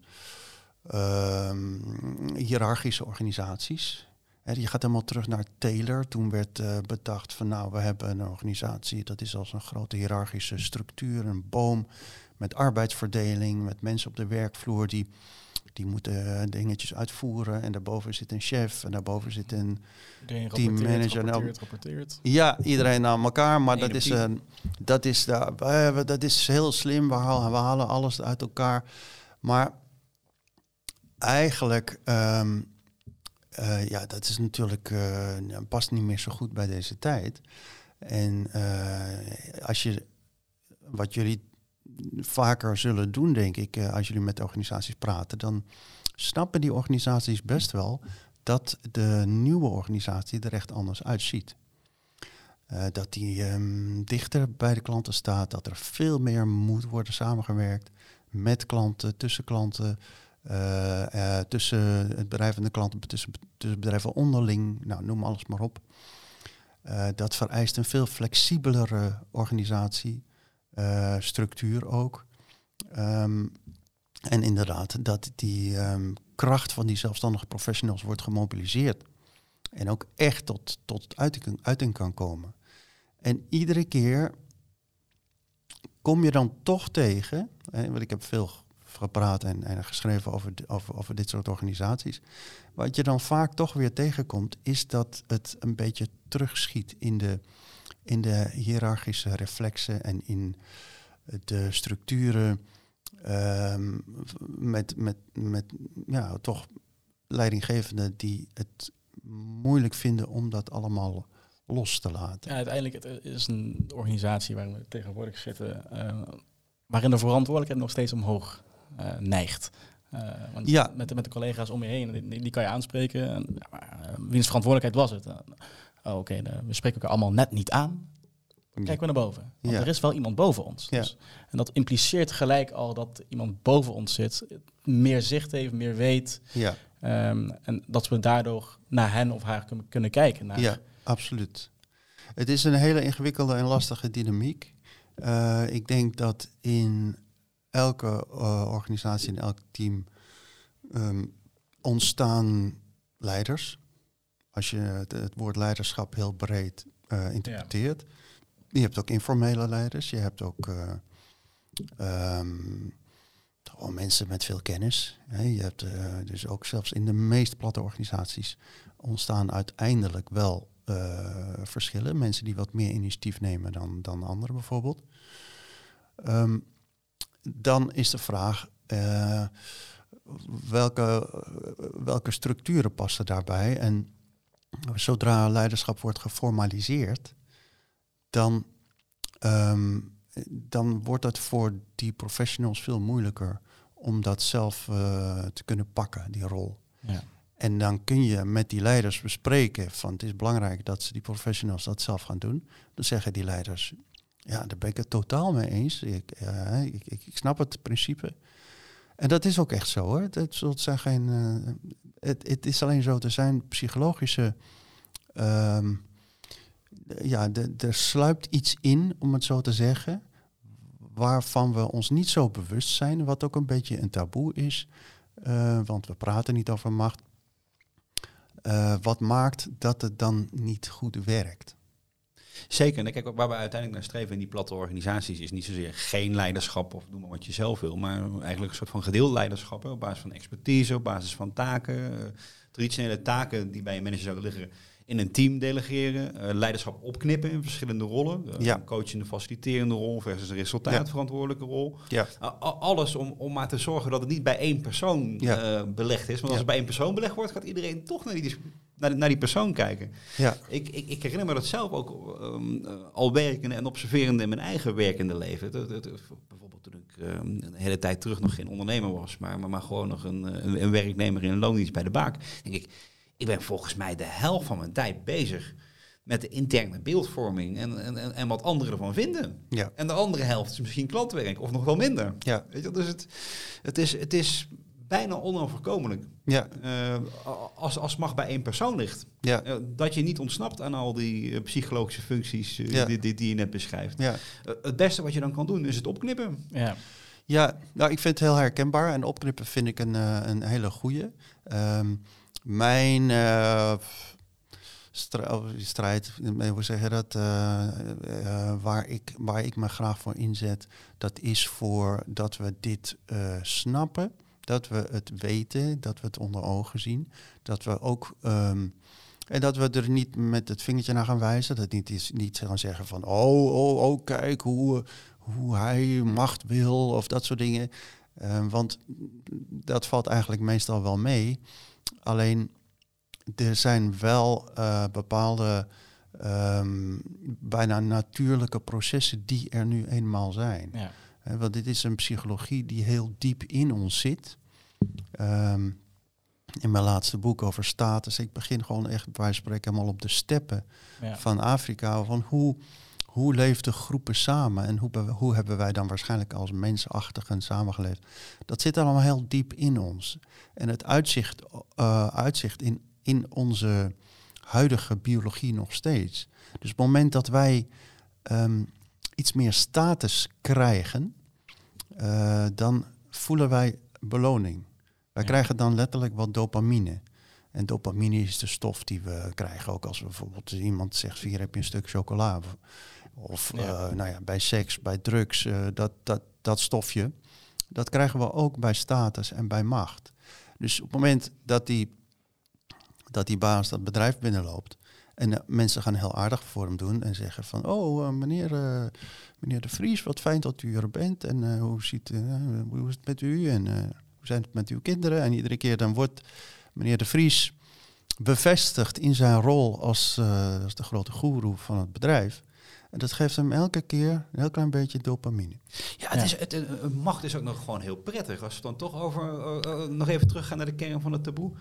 [2.34, 4.08] hiërarchische organisaties.
[4.44, 6.08] je gaat helemaal terug naar Taylor.
[6.08, 9.96] Toen werd uh, bedacht van nou, we hebben een organisatie, dat is als een grote
[9.96, 11.86] hiërarchische structuur, een boom
[12.36, 15.06] met arbeidsverdeling, met mensen op de werkvloer die,
[15.72, 17.62] die moeten eh, dingetjes uitvoeren.
[17.62, 19.78] En daarboven zit een chef en daarboven zit een
[20.26, 21.24] teammanager.
[21.24, 24.24] Nou, rapporteert, Ja, iedereen naar elkaar, maar dat is, uh,
[24.78, 27.08] dat, is, uh, dat is heel slim.
[27.08, 28.84] We halen, we halen alles uit elkaar.
[29.40, 29.70] Maar
[31.18, 32.72] eigenlijk, um,
[33.88, 35.36] ja, dat is natuurlijk, uh,
[35.68, 37.40] past niet meer zo goed bij deze tijd.
[37.98, 40.06] En uh, als je,
[40.78, 41.42] wat jullie
[42.16, 45.64] vaker zullen doen, denk ik, als jullie met organisaties praten, dan
[46.14, 48.00] snappen die organisaties best wel
[48.42, 51.56] dat de nieuwe organisatie er echt anders uitziet.
[52.92, 57.90] Dat die um, dichter bij de klanten staat, dat er veel meer moet worden samengewerkt
[58.30, 59.98] met klanten, tussen klanten,
[61.48, 65.80] tussen het bedrijf en de klanten, tussen, tussen bedrijven onderling, nou, noem alles maar op.
[66.86, 72.26] Uh, dat vereist een veel flexibelere organisatiestructuur ook.
[72.98, 73.52] Um,
[74.28, 79.04] en inderdaad, dat die um, kracht van die zelfstandige professionals wordt gemobiliseerd.
[79.70, 82.54] En ook echt tot, tot uiting, uiting kan komen.
[83.20, 84.32] En iedere keer
[86.02, 88.50] kom je dan toch tegen, hè, want ik heb veel
[88.96, 90.32] gepraat en, en geschreven
[90.66, 92.20] over, dit soort organisaties.
[92.74, 97.40] Wat je dan vaak toch weer tegenkomt, is dat het een beetje terugschiet in de,
[98.02, 100.56] in de hiërarchische reflexen en in
[101.44, 102.60] de structuren.
[103.26, 104.04] Um,
[104.46, 105.64] met, met, met
[106.06, 106.66] ja, toch
[107.26, 108.92] leidinggevenden die het
[109.62, 111.26] moeilijk vinden om dat allemaal
[111.66, 112.50] los te laten.
[112.50, 116.22] Ja, uiteindelijk het is een organisatie waar we tegenwoordig zitten, uh,
[116.86, 118.64] waarin de verantwoordelijkheid nog steeds omhoog
[119.18, 119.70] neigt.
[120.14, 120.20] Uh,
[120.52, 120.90] want Ja.
[120.96, 123.28] met, met de collega's om je heen, die, die kan je aanspreken.
[123.34, 125.26] En, ja, maar, eh, wiens verantwoordelijkheid was het?
[125.26, 128.08] Uh, oh, Oké, we spreken elkaar allemaal net niet aan.
[128.74, 129.52] Kijken we naar boven.
[129.60, 129.80] Want Ja.
[129.80, 130.88] er is wel iemand boven ons.
[130.88, 131.16] Dus,
[131.50, 134.44] en dat impliceert gelijk al dat iemand boven ons zit,
[134.84, 136.40] meer zicht heeft, meer weet.
[136.52, 140.46] Ja, Ehm, en dat we daardoor naar hen of haar kunnen, kunnen kijken.
[140.46, 141.70] Naar, ja, absoluut.
[142.34, 144.74] Het is een hele ingewikkelde en lastige dynamiek.
[145.14, 147.16] Eh, ik denk dat in
[147.74, 150.04] elke eh, organisatie, in elk team,
[150.92, 151.24] ehm,
[151.80, 152.78] ontstaan
[153.18, 153.78] leiders.
[154.50, 158.04] Als je het, het woord leiderschap heel breed eh, interpreteert.
[158.68, 160.10] Je hebt ook informele leiders.
[160.10, 160.92] Je hebt ook eh,
[161.96, 162.88] ehm,
[163.62, 165.20] gewoon mensen met veel kennis.
[165.28, 165.42] Hè.
[165.42, 165.86] Je hebt
[166.24, 168.58] dus ook zelfs in de meest platte organisaties
[168.96, 170.70] ontstaan uiteindelijk wel
[171.62, 172.18] verschillen.
[172.18, 175.02] Mensen die wat meer initiatief nemen dan, dan anderen bijvoorbeeld.
[176.16, 176.58] Ehm,
[177.52, 179.46] dan is de vraag, eh,
[180.68, 181.28] welke,
[182.04, 183.78] welke structuren passen daarbij?
[183.78, 184.14] En
[184.94, 187.34] zodra leiderschap wordt geformaliseerd,
[188.30, 188.66] dan,
[189.38, 190.00] ehm,
[190.48, 193.60] dan wordt het voor die professionals veel moeilijker
[193.94, 196.78] om dat zelf eh, te kunnen pakken, die rol.
[197.00, 197.22] Ja.
[197.56, 201.22] En dan kun je met die leiders bespreken van het is belangrijk dat ze die
[201.22, 202.68] professionals dat zelf gaan doen.
[202.94, 203.94] Dan zeggen die leiders,
[204.44, 206.02] ja, daar ben ik het totaal mee eens.
[206.02, 208.34] Ik, eh, ik, ik, ik snap het principe.
[209.16, 210.20] En dat is ook echt zo hoor.
[210.20, 214.54] Het zijn geen, eh, het, het is alleen zo, er zijn psychologische.
[215.32, 215.94] ehm,
[217.22, 217.48] ja,
[217.78, 220.22] er sluipt iets in, om het zo te zeggen,
[221.14, 224.88] waarvan we ons niet zo bewust zijn, wat ook een beetje een taboe is.
[225.42, 227.22] Eh, want we praten niet over macht.
[229.02, 231.76] Wat maakt dat het dan niet goed werkt?
[232.68, 233.06] Zeker.
[233.06, 236.34] En kijk, waar we uiteindelijk naar streven in die platte organisaties is niet zozeer geen
[236.34, 239.82] leiderschap of doe maar wat je zelf wil, maar eigenlijk een soort van gedeeld leiderschap
[239.82, 242.26] hè, op basis van expertise, op basis van taken, eh,
[242.70, 244.70] traditionele taken die bij een manager zouden liggen
[245.06, 248.74] in een team delegeren, eh, leiderschap opknippen in verschillende rollen, Ja.
[248.74, 251.96] een coachende, faciliterende rol versus een resultaatverantwoordelijke rol.
[252.08, 252.26] Ja.
[252.60, 256.36] Alles om, om maar te zorgen dat het niet bij één persoon eh, belegd is.
[256.40, 258.56] Want als het bij één persoon belegd wordt, gaat iedereen toch naar die, dis-
[258.96, 260.10] naar, die- naar die persoon kijken.
[260.36, 264.42] Ja, Ik, ik, ik herinner me dat zelf ook ehm, eh, al werkende en observerende
[264.42, 265.72] in mijn eigen werkende leven.
[265.72, 266.08] Dat- dat-
[266.48, 269.82] bijvoorbeeld toen ik ehm, een hele tijd terug nog geen ondernemer was, maar, maar, maar
[269.82, 272.36] gewoon nog een, eh, een, een werknemer in een loondienst bij de baak.
[272.62, 272.88] Denk ik,
[273.36, 275.74] ik ben volgens mij de helft van mijn tijd bezig
[276.22, 279.58] met de interne beeldvorming en, en, en, en wat anderen ervan vinden.
[279.68, 282.34] ja, En de andere helft is misschien klantwerk of nog wel minder.
[282.38, 283.26] ja, Weet je, dus het,
[283.82, 284.68] het, is, het is
[285.16, 286.24] bijna onoverkomelijk.
[286.44, 287.16] ja, Eh,
[287.74, 289.26] als, als macht bij één persoon ligt.
[289.40, 293.04] ja, Eh, dat je niet ontsnapt aan al die eh, psychologische functies Ja.
[293.04, 294.18] die, die, die je net beschrijft.
[294.18, 294.34] ja.
[294.82, 296.64] Het beste wat je dan kan doen is het opknippen.
[296.68, 296.96] Ja.
[297.44, 301.30] Ja, nou, ik vind het heel herkenbaar en opknippen vind ik een, een hele goeie.
[301.64, 302.14] Ehm,
[302.62, 303.94] mijn eh,
[305.50, 306.32] oh, strijd,
[306.70, 307.32] hoe zeg je dat,
[308.82, 310.86] waar, ik, waar ik me graag voor inzet,
[311.18, 314.32] dat is voor dat we dit eh, snappen,
[314.64, 317.30] dat we het weten, dat we het onder ogen zien,
[317.62, 318.36] dat we ook...
[318.42, 318.86] ehm,
[319.44, 321.76] en dat we er niet met het vingertje naar gaan wijzen.
[321.76, 325.04] Dat niet, is, niet gaan zeggen van, oh, oh, oh, kijk hoe,
[325.38, 327.90] hoe hij macht wil of dat soort dingen.
[328.34, 328.98] Eh, want
[329.68, 331.60] dat valt eigenlijk meestal wel mee.
[332.22, 332.70] Alleen
[333.56, 335.86] er zijn wel eh, bepaalde
[336.38, 337.18] ehm,
[337.60, 340.90] bijna natuurlijke processen die er nu eenmaal zijn.
[340.92, 341.10] Ja.
[341.44, 344.56] Want dit is een psychologie die heel diep in ons zit.
[345.30, 345.90] Ehm,
[346.80, 350.28] in mijn laatste boek over status, ik begin gewoon echt bij spreken helemaal op de
[350.28, 350.84] steppen
[351.20, 351.36] Ja.
[351.36, 352.24] van Afrika.
[352.24, 352.76] Van hoe,
[353.24, 358.26] hoe leefden groepen samen en hoe, hoe hebben wij dan waarschijnlijk als mensachtigen samengeleefd.
[358.64, 360.38] Dat zit allemaal heel diep in ons.
[360.74, 361.62] En het uitzicht,
[361.94, 364.14] eh, uitzicht in, in onze
[364.60, 366.48] huidige biologie nog steeds.
[366.80, 367.88] Dus op het moment dat wij
[368.42, 368.82] ehm,
[369.34, 371.34] iets meer status krijgen,
[372.16, 374.84] eh, dan voelen wij beloning.
[375.32, 375.48] Wij Ja.
[375.48, 377.20] krijgen dan letterlijk wat dopamine.
[377.70, 381.58] En dopamine is de stof die we krijgen ook als we bijvoorbeeld iemand zegt, hier
[381.58, 382.60] heb je een stuk chocola.
[383.34, 383.82] Of, Ja.
[384.08, 387.32] eh, nou ja, bij seks, bij drugs, eh, dat, dat, dat stofje.
[387.88, 390.32] Dat krijgen we ook bij status en bij macht.
[390.78, 392.16] Dus op het moment dat die,
[393.30, 394.96] dat die baas dat bedrijf binnenloopt
[395.34, 398.74] en eh, mensen gaan heel aardig voor hem doen en zeggen van, oh eh, meneer,
[398.74, 399.04] eh,
[399.58, 402.32] meneer De Vries, wat fijn dat u er bent en eh, hoe, ziet,
[402.88, 403.94] hoe is het met u en eh,
[404.36, 405.42] hoe zijn het met uw kinderen?
[405.42, 406.40] En iedere keer dan wordt
[406.92, 407.72] meneer De Vries
[408.38, 412.62] bevestigd in zijn rol als, eh, als de grote goeroe van het bedrijf.
[413.10, 415.74] En dat geeft hem elke keer een heel klein beetje dopamine.
[416.16, 416.42] Ja, het Ja.
[416.42, 418.62] Is, het, macht is ook nog gewoon heel prettig.
[418.62, 421.72] Als we dan toch over, nog even teruggaan naar de kern van het taboe.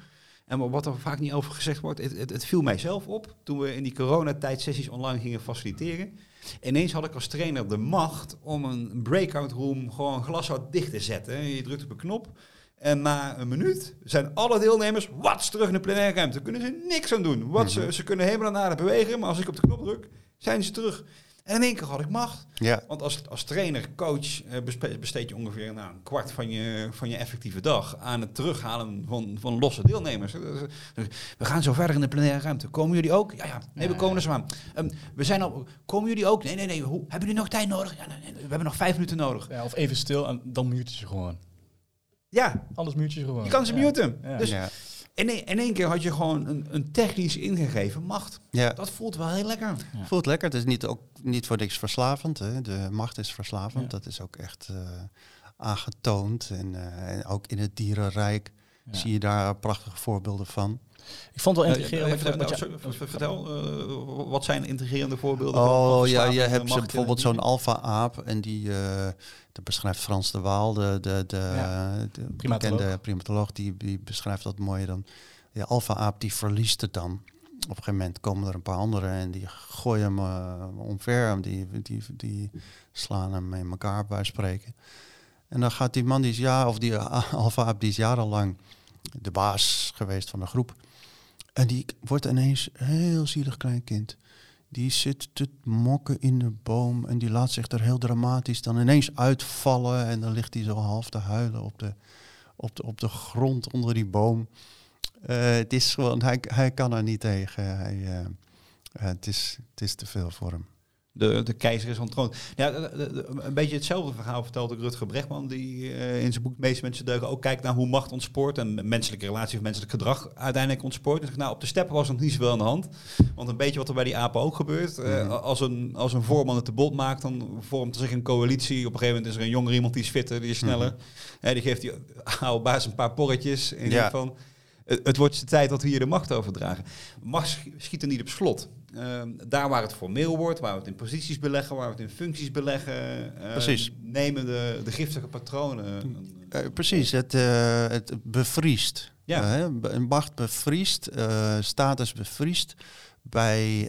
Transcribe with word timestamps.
En 0.45 0.69
wat 0.69 0.85
er 0.85 0.99
vaak 0.99 1.19
niet 1.19 1.33
over 1.33 1.51
gezegd 1.51 1.81
wordt, 1.81 2.01
het, 2.01 2.17
het, 2.17 2.29
het 2.29 2.45
viel 2.45 2.61
mijzelf 2.61 3.07
op 3.07 3.35
toen 3.43 3.59
we 3.59 3.75
in 3.75 3.83
die 3.83 3.93
coronatijd 3.93 4.61
sessies 4.61 4.89
online 4.89 5.19
gingen 5.19 5.41
faciliteren. 5.41 6.19
Ineens 6.61 6.91
had 6.91 7.05
ik 7.05 7.13
als 7.13 7.27
trainer 7.27 7.67
de 7.67 7.77
macht 7.77 8.37
om 8.41 8.65
een 8.65 9.03
breakout 9.03 9.51
room 9.51 9.91
gewoon 9.91 10.23
glashout 10.23 10.71
dicht 10.71 10.91
te 10.91 10.99
zetten. 10.99 11.43
Je 11.43 11.61
drukt 11.61 11.83
op 11.83 11.89
een 11.89 11.97
knop 11.97 12.27
en 12.83 13.01
na 13.01 13.39
een 13.39 13.47
minuut 13.47 13.95
zijn 14.03 14.33
alle 14.33 14.59
deelnemers 14.59 15.09
wat 15.15 15.51
terug 15.51 15.67
in 15.67 15.73
de 15.73 15.79
plenaire 15.79 16.15
ruimte. 16.15 16.33
Daar 16.33 16.43
kunnen 16.43 16.61
ze 16.61 16.85
niks 16.87 17.13
aan 17.13 17.23
doen. 17.23 17.49
Wat 17.49 17.71
ze, 17.71 17.93
ze 17.93 18.03
kunnen 18.03 18.25
helemaal 18.25 18.51
naar 18.51 18.63
aarde 18.63 18.83
bewegen, 18.83 19.19
maar 19.19 19.29
als 19.29 19.39
ik 19.39 19.47
op 19.47 19.55
de 19.55 19.61
knop 19.61 19.83
druk, 19.83 20.09
zijn 20.37 20.63
ze 20.63 20.71
terug. 20.71 21.03
En 21.43 21.55
in 21.55 21.61
één 21.63 21.75
keer 21.75 21.87
had 21.87 21.99
ik 21.99 22.09
macht. 22.09 22.45
Ja, 22.53 22.83
Want 22.87 23.01
als, 23.01 23.29
als 23.29 23.43
trainer, 23.43 23.89
coach, 23.95 24.43
eh, 24.43 24.57
besteed 24.99 25.29
je 25.29 25.35
ongeveer 25.35 25.73
nou, 25.73 25.93
een 25.93 26.03
kwart 26.03 26.31
van 26.31 26.49
je, 26.49 26.87
van 26.91 27.09
je 27.09 27.17
effectieve 27.17 27.61
dag 27.61 27.97
aan 27.97 28.21
het 28.21 28.35
terughalen 28.35 29.03
van, 29.07 29.37
van 29.39 29.59
losse 29.59 29.81
deelnemers. 29.87 30.33
We 31.37 31.45
gaan 31.45 31.63
zo 31.63 31.73
verder 31.73 31.95
in 31.95 32.01
de 32.01 32.07
plenaire 32.07 32.39
ruimte. 32.39 32.67
Komen 32.67 32.95
jullie 32.95 33.11
ook? 33.11 33.33
Ja, 33.33 33.45
ja. 33.45 33.61
Nee, 33.73 33.87
we 33.87 33.95
komen 33.95 34.15
er 34.15 34.21
zo 34.21 34.29
aan. 34.31 34.45
Ehm, 34.73 34.89
we 35.15 35.23
zijn 35.23 35.41
al. 35.41 35.67
Komen 35.85 36.09
jullie 36.09 36.27
ook? 36.27 36.43
Nee, 36.43 36.55
nee, 36.55 36.65
nee. 36.65 36.81
Hoe, 36.81 36.99
hebben 36.99 37.19
jullie 37.19 37.35
nog 37.35 37.47
tijd 37.47 37.67
nodig? 37.67 37.97
Ja, 37.97 38.07
nee, 38.07 38.17
nee, 38.23 38.33
we 38.33 38.39
hebben 38.39 38.63
nog 38.63 38.75
vijf 38.75 38.93
minuten 38.93 39.17
nodig. 39.17 39.49
Ja, 39.49 39.63
of 39.63 39.75
even 39.75 39.95
stil 39.95 40.27
en 40.27 40.41
dan 40.43 40.67
mute 40.67 40.91
je 40.99 41.07
gewoon. 41.07 41.37
Ja, 42.29 42.67
Anders 42.75 42.95
mute 42.95 43.19
je 43.19 43.25
gewoon. 43.25 43.43
je 43.43 43.49
kan 43.49 43.65
ze 43.65 43.73
Ja. 43.75 43.79
muten. 43.79 44.19
Ja. 44.23 44.37
Dus 44.37 44.49
ja, 45.15 45.23
in, 45.45 45.59
één- 45.59 45.73
keer 45.73 45.87
had 45.87 46.01
je 46.01 46.11
gewoon 46.11 46.45
een, 46.47 46.65
een 46.69 46.91
technisch 46.91 47.37
ingegeven 47.37 48.03
macht. 48.03 48.39
ja. 48.51 48.69
Dat 48.73 48.89
voelt 48.89 49.15
wel 49.15 49.29
heel 49.29 49.45
lekker. 49.45 49.75
Ja. 49.93 50.05
Voelt 50.05 50.25
lekker. 50.25 50.47
Het 50.49 50.57
is 50.57 50.65
niet, 50.65 50.85
ook 50.85 51.01
niet 51.21 51.45
voor 51.47 51.57
niks 51.57 51.77
verslavend. 51.79 52.39
Hè. 52.39 52.61
De 52.61 52.87
macht 52.91 53.17
is 53.17 53.33
verslavend. 53.33 53.83
Ja. 53.83 53.89
Dat 53.89 54.05
is 54.05 54.21
ook 54.21 54.35
echt 54.35 54.67
eh, 54.71 54.89
aangetoond. 55.57 56.49
En, 56.53 56.75
eh, 56.75 57.11
en 57.17 57.25
ook 57.25 57.47
in 57.47 57.57
het 57.57 57.75
dierenrijk 57.75 58.51
Ja. 58.85 58.93
zie 58.97 59.11
je 59.11 59.19
daar 59.19 59.55
prachtige 59.55 59.97
voorbeelden 59.97 60.45
van. 60.45 60.79
Ik 61.33 61.41
vond 61.41 61.57
het 61.57 61.65
wel 61.65 61.75
nou, 61.77 61.89
je- 61.89 62.77
v- 62.91 62.97
vertel, 63.09 63.45
eh, 63.47 64.29
wat 64.29 64.43
zijn 64.43 64.65
integrerende 64.65 65.17
voorbeelden? 65.17 65.61
van 65.61 65.69
Oh 65.71 66.07
ja, 66.07 66.23
je 66.23 66.39
hebt 66.39 66.65
bijvoorbeeld 66.75 67.19
zo'n 67.19 67.39
alfa-aap. 67.39 68.17
En 68.17 68.41
die, 68.41 68.73
eh, 68.77 69.07
dat 69.51 69.63
beschrijft 69.63 69.99
Frans 69.99 70.31
de 70.31 70.39
Waal, 70.39 70.73
de, 70.73 70.97
de, 71.01 71.23
de, 71.27 71.37
Ja. 71.55 71.95
de 72.11 72.21
Primatoloog. 72.37 72.77
bekende 72.77 72.97
primatoloog. 72.97 73.51
Die, 73.51 73.77
die 73.77 73.99
beschrijft 73.99 74.43
dat 74.43 74.59
mooier 74.59 74.87
dan. 74.87 75.05
De 75.51 75.65
alfa-aap 75.65 76.21
die 76.21 76.33
verliest 76.33 76.81
het 76.81 76.93
dan. 76.93 77.11
Op 77.63 77.69
een 77.69 77.75
gegeven 77.75 77.95
moment 77.97 78.19
komen 78.19 78.47
er 78.47 78.55
een 78.55 78.61
paar 78.61 78.75
anderen 78.77 79.09
en 79.11 79.31
die 79.31 79.43
gooien 79.47 80.03
hem 80.03 80.19
eh, 80.19 80.67
omver. 80.77 81.41
Die, 81.41 81.67
die, 81.81 82.03
die 82.13 82.49
slaan 82.91 83.33
hem 83.33 83.53
in 83.53 83.69
elkaar 83.69 84.05
bij 84.05 84.23
spreken. 84.23 84.75
En 85.49 85.59
dan 85.59 85.71
gaat 85.71 85.93
die 85.93 86.03
man, 86.03 86.21
die 86.21 86.31
is 86.31 86.37
ja, 86.37 86.67
of 86.67 86.77
die 86.77 86.97
alfa-aap, 86.97 87.79
die 87.79 87.89
is 87.89 87.95
jarenlang 87.95 88.57
de 89.21 89.31
baas 89.31 89.91
geweest 89.95 90.29
van 90.29 90.39
de 90.39 90.45
groep. 90.45 90.73
En 91.53 91.67
die 91.67 91.85
wordt 91.99 92.25
ineens 92.25 92.69
een 92.73 92.85
heel 92.85 93.27
zielig 93.27 93.57
klein 93.57 93.83
kind. 93.83 94.17
Die 94.69 94.91
zit 94.91 95.29
te 95.33 95.49
mokken 95.63 96.19
in 96.19 96.39
de 96.39 96.49
boom 96.49 97.05
en 97.05 97.17
die 97.17 97.29
laat 97.29 97.51
zich 97.51 97.67
er 97.67 97.81
heel 97.81 97.97
dramatisch 97.97 98.61
dan 98.61 98.79
ineens 98.79 99.15
uitvallen. 99.15 100.05
En 100.07 100.19
dan 100.19 100.31
ligt 100.31 100.53
hij 100.53 100.63
zo 100.63 100.75
half 100.75 101.09
te 101.09 101.17
huilen 101.17 101.61
op 101.61 101.79
de, 101.79 101.93
op 102.55 102.75
de, 102.75 102.83
op 102.83 102.99
de 102.99 103.07
grond 103.07 103.73
onder 103.73 103.93
die 103.93 104.05
boom. 104.05 104.47
Eh, 105.21 105.51
het 105.51 105.73
is 105.73 105.93
gewoon, 105.93 106.21
hij, 106.21 106.37
hij 106.41 106.71
kan 106.71 106.93
er 106.93 107.03
niet 107.03 107.19
tegen. 107.19 107.77
Hij, 107.77 108.03
eh, 108.03 108.19
eh, 108.19 108.27
het, 108.91 109.27
is, 109.27 109.57
het 109.71 109.81
is 109.81 109.95
te 109.95 110.05
veel 110.05 110.31
voor 110.31 110.51
hem. 110.51 110.65
De, 111.15 111.43
de 111.43 111.53
keizer 111.53 111.89
is. 111.89 111.97
Ja, 112.55 112.71
de- 112.71 112.91
de- 112.97 113.13
de- 113.13 113.25
een 113.39 113.53
beetje 113.53 113.75
hetzelfde 113.75 114.13
verhaal 114.13 114.43
vertelt 114.43 114.71
ook 114.71 114.79
Rutger 114.79 115.05
Brechtman, 115.07 115.47
die 115.47 115.93
eh, 115.93 116.23
in 116.23 116.31
zijn 116.31 116.43
boek 116.43 116.57
Meeste 116.57 116.81
Mensen 116.83 117.05
Deugen 117.05 117.27
ook 117.29 117.41
kijkt 117.41 117.63
naar 117.63 117.73
hoe 117.73 117.87
macht 117.87 118.11
ontspoort 118.11 118.57
en 118.57 118.87
menselijke 118.87 119.25
relatie 119.25 119.57
of 119.57 119.63
menselijk 119.63 119.91
gedrag 119.91 120.29
uiteindelijk 120.35 120.83
ontspoort. 120.83 121.19
En 121.21 121.25
zegt, 121.27 121.37
nou, 121.39 121.53
op 121.53 121.61
de 121.61 121.65
steppen 121.67 121.95
was 121.95 122.07
nog 122.07 122.19
niet 122.19 122.31
zoveel 122.31 122.51
aan 122.51 122.57
de 122.57 122.63
hand. 122.63 122.87
Want 123.35 123.49
een 123.49 123.57
beetje 123.57 123.79
wat 123.79 123.87
er 123.87 123.93
bij 123.93 124.03
die 124.03 124.17
apen 124.17 124.41
ook 124.41 124.55
gebeurt. 124.55 124.97
eh, 124.97 125.21
Mhm. 125.23 125.31
als, 125.31 125.59
een, 125.61 125.91
als 125.95 126.13
een 126.13 126.23
voorman 126.23 126.55
het 126.55 126.65
te 126.65 126.71
bot 126.71 126.93
maakt, 126.93 127.21
dan 127.21 127.57
vormt 127.59 127.95
er 127.95 128.01
zich 128.01 128.11
een 128.11 128.21
coalitie. 128.23 128.79
Op 128.87 128.93
een 128.93 128.99
gegeven 128.99 129.15
moment 129.15 129.33
is 129.33 129.39
er 129.39 129.45
een 129.45 129.53
jonger 129.53 129.73
iemand 129.73 129.93
die 129.93 130.03
is 130.03 130.09
fitter, 130.09 130.41
die 130.41 130.49
is 130.49 130.57
sneller. 130.57 130.95
Eh, 131.41 131.53
die 131.53 131.61
geeft 131.61 131.81
die 131.81 131.91
oude 132.39 132.63
baas 132.63 132.85
een 132.85 132.95
paar 132.95 133.13
porretjes. 133.13 133.73
En 133.73 133.89
Ja. 133.89 134.09
van, 134.09 134.35
het, 134.85 134.99
het 135.03 135.17
wordt 135.17 135.39
de 135.39 135.45
tijd 135.45 135.69
dat 135.69 135.81
we 135.81 135.87
hier 135.87 135.99
de 135.99 136.05
macht 136.05 136.31
overdragen. 136.31 136.83
Macht 137.21 137.47
sch- 137.49 137.67
schiet 137.77 138.01
er 138.01 138.07
niet 138.07 138.21
op 138.21 138.29
slot. 138.29 138.69
Ehm, 138.95 139.29
daar 139.47 139.69
waar 139.69 139.81
het 139.81 139.93
formeel 139.93 140.37
wordt, 140.37 140.59
waar 140.59 140.73
we 140.73 140.79
het 140.79 140.87
in 140.87 140.95
posities 140.95 141.39
beleggen, 141.39 141.75
waar 141.75 141.85
we 141.85 142.01
het 142.01 142.09
in 142.11 142.15
functies 142.15 142.51
beleggen, 142.51 142.93
eh, 143.41 143.51
Precies. 143.51 143.91
nemen 144.01 144.45
de, 144.45 144.81
de 144.83 144.91
giftige 144.91 145.27
patronen. 145.27 145.85
Eh, 146.53 146.61
precies, 146.73 147.11
het, 147.11 147.33
eh, 147.33 147.87
het 147.87 148.13
bevriest. 148.23 149.11
Ja. 149.25 149.57
Eh, 149.57 149.67
een 149.81 150.03
macht 150.03 150.35
bevriest, 150.35 151.09
status 151.59 152.13
bevriest 152.13 152.75
bij, 153.21 153.79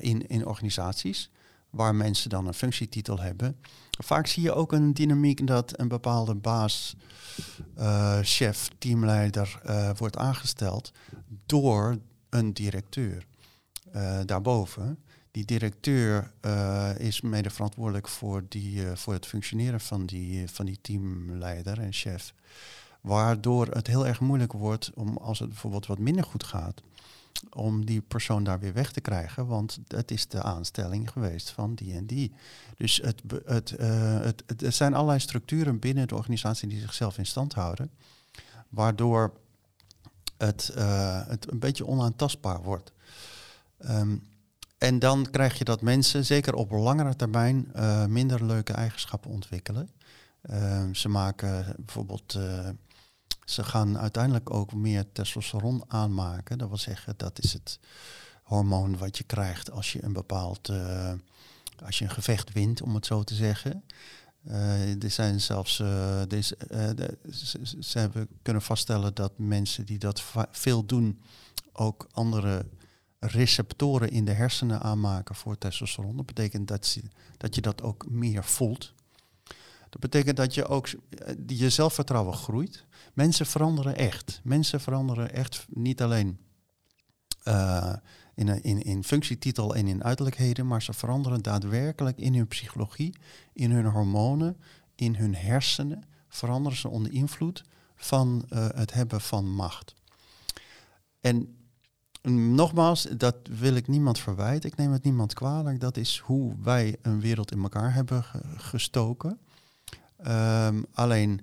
in, 0.00 0.26
in 0.26 0.46
organisaties 0.46 1.30
waar 1.70 1.94
mensen 1.94 2.30
dan 2.30 2.46
een 2.46 2.54
functietitel 2.54 3.20
hebben. 3.20 3.56
Vaak 4.04 4.26
zie 4.26 4.42
je 4.42 4.52
ook 4.52 4.72
een 4.72 4.94
dynamiek 4.94 5.46
dat 5.46 5.78
een 5.78 5.88
bepaalde 5.88 6.34
baas, 6.34 6.96
chef, 8.22 8.68
teamleider 8.78 9.60
wordt 9.96 10.16
aangesteld 10.16 10.92
door 11.46 11.98
een 12.28 12.52
directeur 12.52 13.26
eh, 13.92 14.18
daarboven. 14.24 14.98
Die 15.30 15.44
directeur 15.44 16.30
eh, 16.40 16.90
is 16.98 17.20
mede 17.20 17.50
verantwoordelijk 17.50 18.08
voor, 18.08 18.42
die, 18.48 18.86
eh, 18.86 18.96
voor 18.96 19.12
het 19.12 19.26
functioneren 19.26 19.80
van 19.80 20.06
die, 20.06 20.48
van 20.50 20.66
die 20.66 20.78
teamleider 20.80 21.80
en 21.80 21.92
chef. 21.92 22.34
Waardoor 23.00 23.66
het 23.66 23.86
heel 23.86 24.06
erg 24.06 24.20
moeilijk 24.20 24.52
wordt 24.52 24.90
om, 24.94 25.16
als 25.16 25.38
het 25.38 25.48
bijvoorbeeld 25.48 25.86
wat 25.86 25.98
minder 25.98 26.24
goed 26.24 26.44
gaat, 26.44 26.82
om 27.50 27.84
die 27.84 28.00
persoon 28.00 28.44
daar 28.44 28.58
weer 28.58 28.72
weg 28.72 28.92
te 28.92 29.00
krijgen. 29.00 29.46
Want 29.46 29.78
het 29.88 30.10
is 30.10 30.28
de 30.28 30.42
aanstelling 30.42 31.10
geweest 31.10 31.50
van 31.50 31.74
die 31.74 31.94
en 31.94 32.06
die. 32.06 32.32
Dus 32.76 32.96
het, 32.96 33.22
het, 33.44 33.70
het, 33.78 34.42
het, 34.46 34.62
er 34.62 34.72
zijn 34.72 34.94
allerlei 34.94 35.20
structuren 35.20 35.78
binnen 35.78 36.08
de 36.08 36.14
organisatie 36.14 36.68
die 36.68 36.80
zichzelf 36.80 37.18
in 37.18 37.26
stand 37.26 37.54
houden. 37.54 37.90
Waardoor 38.68 39.32
het, 40.36 40.70
het 41.28 41.50
een 41.50 41.58
beetje 41.58 41.86
onaantastbaar 41.86 42.62
wordt. 42.62 42.92
Ehm, 43.78 44.16
en 44.78 44.98
dan 44.98 45.30
krijg 45.30 45.58
je 45.58 45.64
dat 45.64 45.80
mensen, 45.82 46.24
zeker 46.24 46.54
op 46.54 46.70
langere 46.70 47.16
termijn, 47.16 47.72
eh, 47.74 48.06
minder 48.06 48.44
leuke 48.44 48.72
eigenschappen 48.72 49.30
ontwikkelen. 49.30 49.90
Ehm, 50.42 50.94
ze 50.94 51.08
maken 51.08 51.74
bijvoorbeeld, 51.78 52.34
eh, 52.34 52.68
ze 53.44 53.64
gaan 53.64 53.98
uiteindelijk 53.98 54.50
ook 54.50 54.72
meer 54.74 55.04
testosteron 55.12 55.84
aanmaken. 55.88 56.58
Dat 56.58 56.68
wil 56.68 56.76
zeggen, 56.78 57.14
dat 57.16 57.38
is 57.42 57.52
het 57.52 57.78
hormoon 58.42 58.98
wat 58.98 59.18
je 59.18 59.24
krijgt 59.24 59.70
als 59.70 59.92
je 59.92 60.04
een 60.04 60.12
bepaald, 60.12 60.68
eh, 60.68 61.12
als 61.84 61.98
je 61.98 62.04
een 62.04 62.10
gevecht 62.10 62.52
wint, 62.52 62.82
om 62.82 62.94
het 62.94 63.06
zo 63.06 63.22
te 63.22 63.34
zeggen. 63.34 63.84
Er 65.00 65.10
zijn 65.10 65.40
zelfs, 65.40 65.76
ze, 65.76 66.26
ze- 67.80 67.98
hebben 67.98 68.28
kunnen 68.42 68.62
vaststellen 68.62 69.14
dat 69.14 69.32
mensen 69.36 69.86
die 69.86 69.98
dat 69.98 70.22
veel 70.50 70.84
doen, 70.84 71.20
ook 71.72 72.08
andere 72.12 72.66
receptoren 73.18 74.10
in 74.10 74.24
de 74.24 74.32
hersenen 74.32 74.80
aanmaken 74.80 75.34
voor 75.34 75.58
testosteron. 75.58 76.16
Dat 76.16 76.26
betekent 76.26 76.68
dat, 76.68 76.98
dat 77.36 77.54
je 77.54 77.60
dat 77.60 77.82
ook 77.82 78.08
meer 78.08 78.44
voelt. 78.44 78.94
Dat 79.90 80.00
betekent 80.00 80.36
dat 80.36 80.54
je 80.54 80.66
ook 80.66 80.86
eh, 80.86 81.34
je 81.46 81.70
zelfvertrouwen 81.70 82.34
groeit. 82.34 82.84
Mensen 83.14 83.46
veranderen 83.46 83.96
echt. 83.96 84.40
Mensen 84.44 84.80
veranderen 84.80 85.32
echt 85.32 85.66
niet 85.68 86.02
alleen 86.02 86.38
eh, 87.42 87.94
in, 88.34 88.62
in, 88.62 88.82
in 88.82 89.04
functietitel 89.04 89.74
en 89.74 89.86
in 89.86 90.04
uiterlijkheden, 90.04 90.66
maar 90.66 90.82
ze 90.82 90.92
veranderen 90.92 91.42
daadwerkelijk 91.42 92.18
in 92.18 92.34
hun 92.34 92.46
psychologie, 92.46 93.16
in 93.52 93.70
hun 93.70 93.86
hormonen, 93.86 94.56
in 94.94 95.14
hun 95.14 95.34
hersenen. 95.34 96.02
Veranderen 96.28 96.78
ze 96.78 96.88
onder 96.88 97.12
invloed 97.12 97.64
van 97.96 98.44
eh, 98.48 98.68
het 98.74 98.92
hebben 98.92 99.20
van 99.20 99.50
macht. 99.50 99.94
En 101.20 101.57
nogmaals, 102.22 103.02
dat 103.02 103.36
wil 103.50 103.74
ik 103.74 103.88
niemand 103.88 104.18
verwijten. 104.18 104.70
Ik 104.70 104.76
neem 104.76 104.92
het 104.92 105.04
niemand 105.04 105.34
kwalijk. 105.34 105.80
Dat 105.80 105.96
is 105.96 106.18
hoe 106.18 106.54
wij 106.62 106.96
een 107.02 107.20
wereld 107.20 107.52
in 107.52 107.62
elkaar 107.62 107.94
hebben 107.94 108.24
ge- 108.24 108.40
gestoken. 108.56 109.38
Ehm, 110.16 110.82
alleen, 110.92 111.40